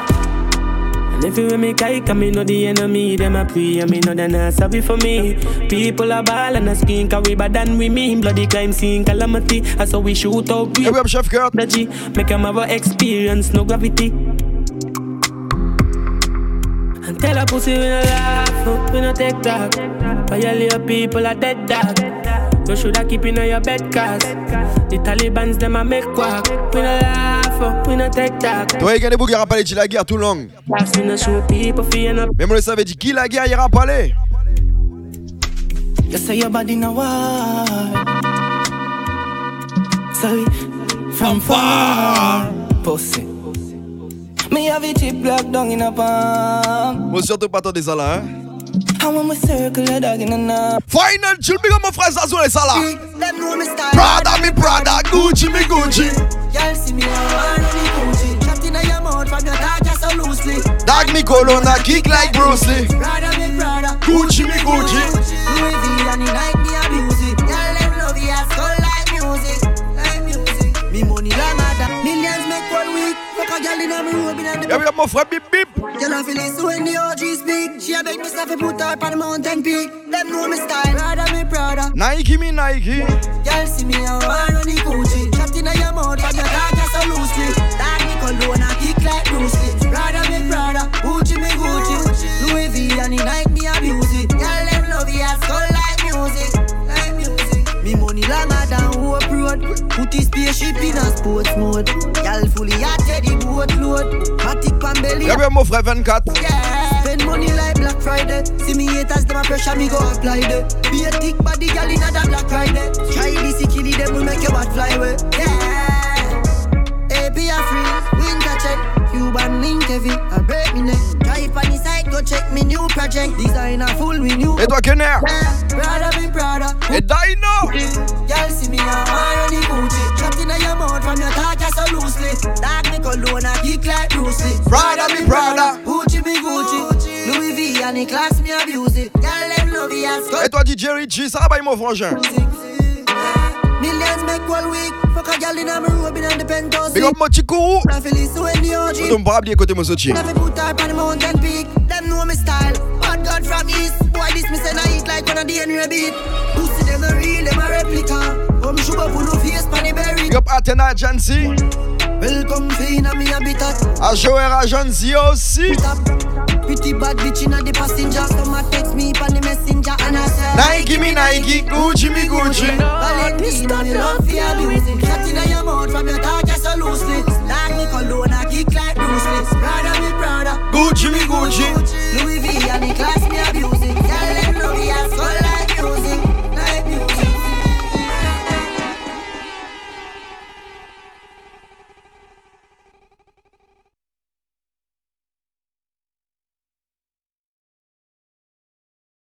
And 1.22 1.30
if 1.30 1.38
you 1.38 1.46
with 1.46 1.60
me 1.60 1.72
kike, 1.74 2.10
I 2.10 2.14
mean, 2.14 2.34
know 2.34 2.44
the 2.44 2.66
enemy, 2.66 3.16
them 3.16 3.36
a 3.36 3.46
pray, 3.46 3.80
I 3.80 3.86
mean, 3.86 4.02
know 4.02 4.16
they 4.16 4.28
not 4.28 4.54
sorry 4.54 4.82
for 4.82 4.98
me. 4.98 5.36
People 5.70 6.12
are 6.12 6.24
ball 6.24 6.56
and 6.56 6.68
a 6.68 6.74
skin, 6.76 7.08
cause 7.08 7.22
we 7.28 7.36
bad 7.36 7.54
than 7.54 7.78
we 7.78 7.90
mean. 7.90 8.22
Bloody 8.22 8.48
crime 8.48 8.74
scene, 8.74 9.06
calamity, 9.06 9.60
that's 9.60 9.92
how 9.92 10.00
we 10.00 10.16
shoot 10.16 10.50
out. 10.50 10.76
Hey, 10.76 10.90
we 10.90 10.98
have 10.98 11.08
Chef 11.08 11.30
Kurt. 11.30 11.54
The 11.54 11.68
G, 11.68 11.86
make 12.16 12.26
them 12.26 12.42
have 12.42 12.58
a 12.58 12.74
experience, 12.74 13.54
no 13.54 13.64
gravity. 13.64 14.10
And 17.06 17.20
tell 17.20 17.38
a 17.38 17.46
pussy 17.46 17.74
we 17.74 17.84
no 17.84 18.02
laugh, 18.02 18.92
we 18.92 19.02
no 19.02 19.14
take 19.14 19.40
talk. 19.44 19.76
Violate 20.28 20.88
people 20.88 21.28
are 21.28 21.36
dead 21.36 21.68
dog. 21.68 22.00
You 22.68 22.76
shoulda 22.76 23.06
keep 23.06 23.26
in 23.26 23.36
your 23.36 23.60
bed 23.60 23.82
cause 23.94 24.22
The 24.90 24.98
Taliban's 25.04 25.60
them 25.60 25.76
a 25.76 25.84
make 25.86 26.06
quack. 26.16 26.50
We 26.74 26.82
no 26.82 26.98
laugh, 26.98 27.41
oh, 27.62 27.90
we 27.90 27.96
no 27.96 28.10
take 28.10 28.38
talk. 28.40 28.78
Toi, 28.80 28.96
il 28.96 29.04
y 29.04 29.06
a 29.06 29.10
des 29.10 29.18
bougs 29.18 29.30
qui 29.30 29.36
rappellent 29.36 29.64
la 29.76 29.88
guerre 29.88 30.06
tout 30.06 30.18
long. 30.18 30.48
Pass 30.70 30.92
we 30.98 31.06
no 31.06 31.16
show 31.16 31.42
people 31.48 31.84
feeling 31.92 32.20
up. 32.20 32.30
Même 32.38 32.52
on 32.52 32.56
le 32.56 32.62
savait, 32.62 32.84
dit 32.84 32.96
qui 32.96 33.14
la 33.14 33.28
guerre, 33.28 33.46
il 33.48 33.56
rappelait. 33.56 34.14
You 36.10 36.18
say 36.18 36.38
your 36.38 36.50
body 36.50 36.76
no 36.76 36.92
war. 36.92 37.66
Sorry, 40.14 40.46
from 41.14 41.40
far. 41.40 42.50
Pussy. 42.84 43.26
Me 44.52 44.66
have 44.66 44.84
a 44.84 44.94
chip 44.94 45.22
block 45.22 45.50
down 45.50 45.72
in 45.72 45.82
a 45.82 45.92
palm. 45.92 47.12
Faut 47.14 47.22
surtout 47.22 47.48
pas 47.48 47.60
attendre 47.60 47.82
ça 47.82 47.96
là, 47.96 48.16
hein. 48.16 48.24
I 49.02 49.08
want 49.08 49.24
me 49.24 49.36
circle 49.36 49.90
a 49.90 50.00
dog 50.00 50.22
in 50.22 50.34
a 50.34 50.38
knob. 50.38 50.84
Final 50.88 51.38
chill, 51.40 51.58
big 51.64 51.72
up 51.72 51.82
mon 51.84 51.92
frère 51.92 52.12
Zazou 52.12 52.38
et 52.46 52.50
ça 52.50 52.66
là. 52.68 52.74
Them 53.20 53.38
know 53.38 53.56
me 53.56 53.64
style. 53.64 53.92
Prada, 53.94 54.38
me 54.42 54.52
Prada, 54.52 55.02
Gucci, 55.10 55.48
me 55.48 55.64
Gucci. 55.68 56.41
Y'all 56.62 56.76
see 56.76 56.94
me 56.94 57.04
on 57.04 57.62
me 57.74 57.84
Gucci. 57.98 58.44
Shot 58.46 58.64
your 58.64 59.02
mouth 59.02 59.28
from 59.28 59.46
your 59.46 59.56
dog 59.56 59.84
just 59.84 60.02
so 60.02 60.10
loosely. 60.16 60.62
Dog 60.86 61.12
me 61.14 61.24
colonna 61.24 61.76
kick 61.84 62.06
like 62.08 62.34
Bruce 62.34 62.68
Lee. 62.68 62.88
Robe 74.72 74.82
in 74.82 74.88
a 74.88 74.92
Y'a 74.92 74.92
big 74.92 74.98
mon 74.98 75.08
frère 75.08 75.26
Bip 75.30 75.44
Bip. 75.52 75.70
Girl 75.76 76.14
I 76.14 76.24
feel 76.24 76.38
it 76.38 76.54
so 76.56 76.66
when 76.66 76.86
the 76.86 76.98
OG 76.98 77.20
speak. 77.20 77.82
She 77.82 77.94
a 77.94 78.04
beg 78.04 78.20
me 78.20 78.26
stuff 78.26 78.50
to 78.50 78.58
put 78.58 78.80
her 78.80 78.94
up 78.94 79.04
on 79.04 79.12
the 79.12 79.18
mountain 79.18 79.64
peak. 79.64 79.90
Them 80.10 80.30
know 80.32 80.48
me 80.48 80.58
style. 80.58 80.94
Prada 80.96 81.26
me 81.34 81.44
Prada. 81.50 81.92
Nike, 81.96 82.38
me 82.38 82.52
Nike. 82.52 83.04
Y'all 83.46 83.66
see 83.68 83.86
me 83.86 83.96
a 83.96 84.20
war 84.24 84.48
on 84.56 84.66
the 84.66 84.76
Gucci. 84.86 85.34
Shot 85.36 85.56
in 85.56 85.66
your 85.66 85.94
mouth 85.94 86.20
from 86.20 86.36
your 86.36 86.46
dog 86.46 86.72
just 86.76 86.92
so 86.92 87.02
loosely. 87.10 87.50
Dog 87.78 88.00
me 88.06 88.14
cologne 88.22 88.71
Put 99.90 100.14
his 100.14 100.28
spaceship 100.28 100.78
in 100.78 100.98
a 100.98 101.18
sports 101.18 101.56
mode. 101.58 101.90
Y'all 102.24 102.46
fully 102.50 102.74
out 102.84 102.98
the 103.00 103.38
boat 103.46 103.74
load. 103.78 104.08
Matic 104.40 104.80
belly. 105.02 105.30
Up 105.30 105.52
mon 105.52 105.64
frère 105.64 105.84
24. 105.84 106.22
Yeah. 106.42 107.02
Spend 107.02 107.26
money 107.26 107.52
like 107.54 107.76
Black 107.76 108.00
Friday. 108.02 108.44
See 108.66 108.74
me 108.74 108.88
haters, 108.88 109.26
them 109.26 109.38
a 109.38 109.44
pressure 109.44 109.76
me 109.76 109.90
go 109.90 109.98
apply 109.98 110.42
the. 110.42 110.66
Be 110.92 111.06
a 111.06 111.12
thick 111.12 111.38
body 111.44 111.68
girl 111.68 111.90
in 111.90 112.02
a 112.02 112.28
Black 112.28 112.48
Friday. 112.50 112.92
Try 113.12 113.32
this, 113.42 113.66
killy 113.74 113.92
them 113.92 114.14
will 114.14 114.24
make 114.24 114.42
your 114.42 114.52
bat 114.52 114.72
fly 114.74 114.90
away. 114.90 115.16
Yeah. 115.38 115.72
AP 117.12 117.38
a 117.38 117.58
free, 117.70 118.20
winter 118.20 118.56
check. 118.60 119.01
Cuban 119.12 119.62
link 119.62 119.84
heavy, 119.84 120.12
I 120.12 120.40
break 120.40 120.74
me 120.74 120.82
neck. 120.84 120.98
Drive 121.20 121.56
on 121.58 121.72
the 121.72 121.78
side, 121.78 122.10
go 122.10 122.22
check 122.22 122.52
me 122.54 122.64
new 122.64 122.88
project. 122.90 123.38
Designer 123.38 123.88
full 124.00 124.20
me 124.20 124.36
new. 124.36 124.58
Et 124.60 124.68
toi, 124.68 124.80
Kenner. 124.82 125.20
Prada 125.70 126.10
me 126.20 126.28
Prada. 126.32 126.74
Et 126.90 127.02
Dino. 127.02 127.72
Y'all 128.28 128.50
see 128.50 128.70
me 128.70 128.78
now, 128.78 129.04
I 129.06 129.46
on 129.46 129.54
the 129.54 129.62
Gucci. 129.68 130.02
Shot 130.18 130.40
in 130.40 130.62
your 130.62 130.76
mouth 130.76 131.04
from 131.04 131.20
your 131.20 131.32
talk 131.32 131.60
so 131.60 131.84
loosely. 131.94 132.32
Dog 132.62 132.88
me 132.92 133.00
cologne 133.00 133.46
and 133.46 133.60
kick 133.62 133.86
like 133.86 134.10
Bruce 134.12 134.44
Lee. 134.46 134.64
Prada 134.70 135.08
me 135.14 135.28
Prada. 135.28 135.80
Gucci 135.84 136.24
me 136.24 136.40
Gucci. 136.40 137.28
Louis 137.28 137.54
V 137.54 137.84
and 137.84 137.98
the 137.98 138.06
class 138.06 138.42
me 138.42 138.52
abuse 138.52 138.98
it. 138.98 139.12
Y'all 139.16 139.50
them 139.56 139.74
love 139.74 139.92
as 139.92 140.46
Et 140.46 140.50
toi, 140.50 140.64
DJ 140.64 140.88
Richie, 140.96 141.30
ça 141.30 141.48
va, 141.50 141.62
mon 141.62 141.76
frangin. 141.76 142.16
Millions 143.82 144.24
make 144.26 144.50
all 144.50 144.70
week. 144.70 145.11
Fuck 145.32 145.56
a 145.56 145.62
in 145.62 145.70
a 145.70 145.80
me 145.80 145.88
robe 145.88 146.18
in 146.18 146.38
the 146.38 146.46
penthouse. 146.46 146.94
Big 146.94 147.04
up. 147.04 147.16
I 147.22 147.30
feel 147.30 148.18
it's 148.18 148.38
when 148.38 148.62
the 148.62 148.76
OG. 148.76 149.10
Don't 149.10 149.24
pas 149.24 149.38
oublier 149.38 149.56
côté 149.56 149.74
Mosochi. 149.74 150.12
Never 150.12 150.34
put 150.34 150.58
her 150.58 150.72
on 150.72 150.76
the 150.76 150.94
mountain 150.94 151.40
peak. 151.40 151.68
Them 151.88 152.10
know 152.10 152.26
me 152.26 152.34
style. 152.34 152.74
Bad 153.00 153.24
God 153.24 153.46
from 153.46 153.70
east. 153.70 153.98
Boy, 154.12 154.28
this 154.34 154.50
me 154.52 154.58
say 154.58 154.76
I 154.76 154.98
eat 154.98 155.08
like 155.08 155.26
one 155.26 155.38
of 155.38 155.48
the 155.48 155.54
Henry 155.54 155.88
beat. 155.88 156.14
Pussy 156.54 156.84
them 156.84 157.04
a 157.04 157.16
real, 157.16 157.46
them 157.46 157.60
a 157.60 157.70
replica. 157.70 158.60
Come 158.62 158.78
sugar 158.78 159.08
full 159.08 159.32
of 159.32 159.42
face, 159.42 159.66
panny 159.68 159.94
berry. 159.94 160.24
Big 160.24 160.36
up 160.36 160.48
Athena 160.52 160.92
Jancy. 160.96 161.91
Welcome 162.22 162.70
fille 162.74 163.02
dans 163.02 163.10
habitat. 163.10 163.74
A 164.00 164.14
jouer 164.14 164.44
à 164.44 164.68
Janzia 164.68 165.32
aussi. 165.32 165.72
Pretty 166.68 166.94
bad 166.94 167.18
bitch 167.18 167.42
the 167.42 167.72
passenger 167.74 168.22
text 168.70 168.94
me 168.94 169.12
the 169.12 169.42
messenger 169.42 169.96
And 170.06 170.16
I 170.16 170.78
Nike 170.78 171.00
me 171.00 171.12
Nike, 171.12 171.64
Gucci 171.64 172.10
me 172.10 172.30
Gucci. 172.30 172.78
Ballet 172.78 173.34
me 173.42 173.94
love 173.96 174.26
fi 174.26 174.38
abuse 174.38 174.86
Shot 175.02 175.28
inna 175.28 175.50
your 175.50 175.64
mouth 175.64 175.92
from 175.92 176.08
your 176.08 176.20
talk 176.20 176.46
just 176.46 176.64
so 176.64 176.78
loosely 176.78 177.24
Like 177.50 177.76
me 177.76 177.86
cologne 177.90 178.32
I 178.32 178.46
kick 178.46 178.72
like 178.72 178.96
Bruce 178.96 179.26
Lee 179.26 179.60
Brother 179.60 180.00
me 180.00 180.12
brother 180.22 180.56
Gucci 180.72 181.12
me 181.12 181.20
Gucci. 181.26 181.66
Louis 182.22 182.40
V 182.40 182.70
and 182.70 182.84
the 182.84 182.94
class 182.94 183.22
me 183.30 183.61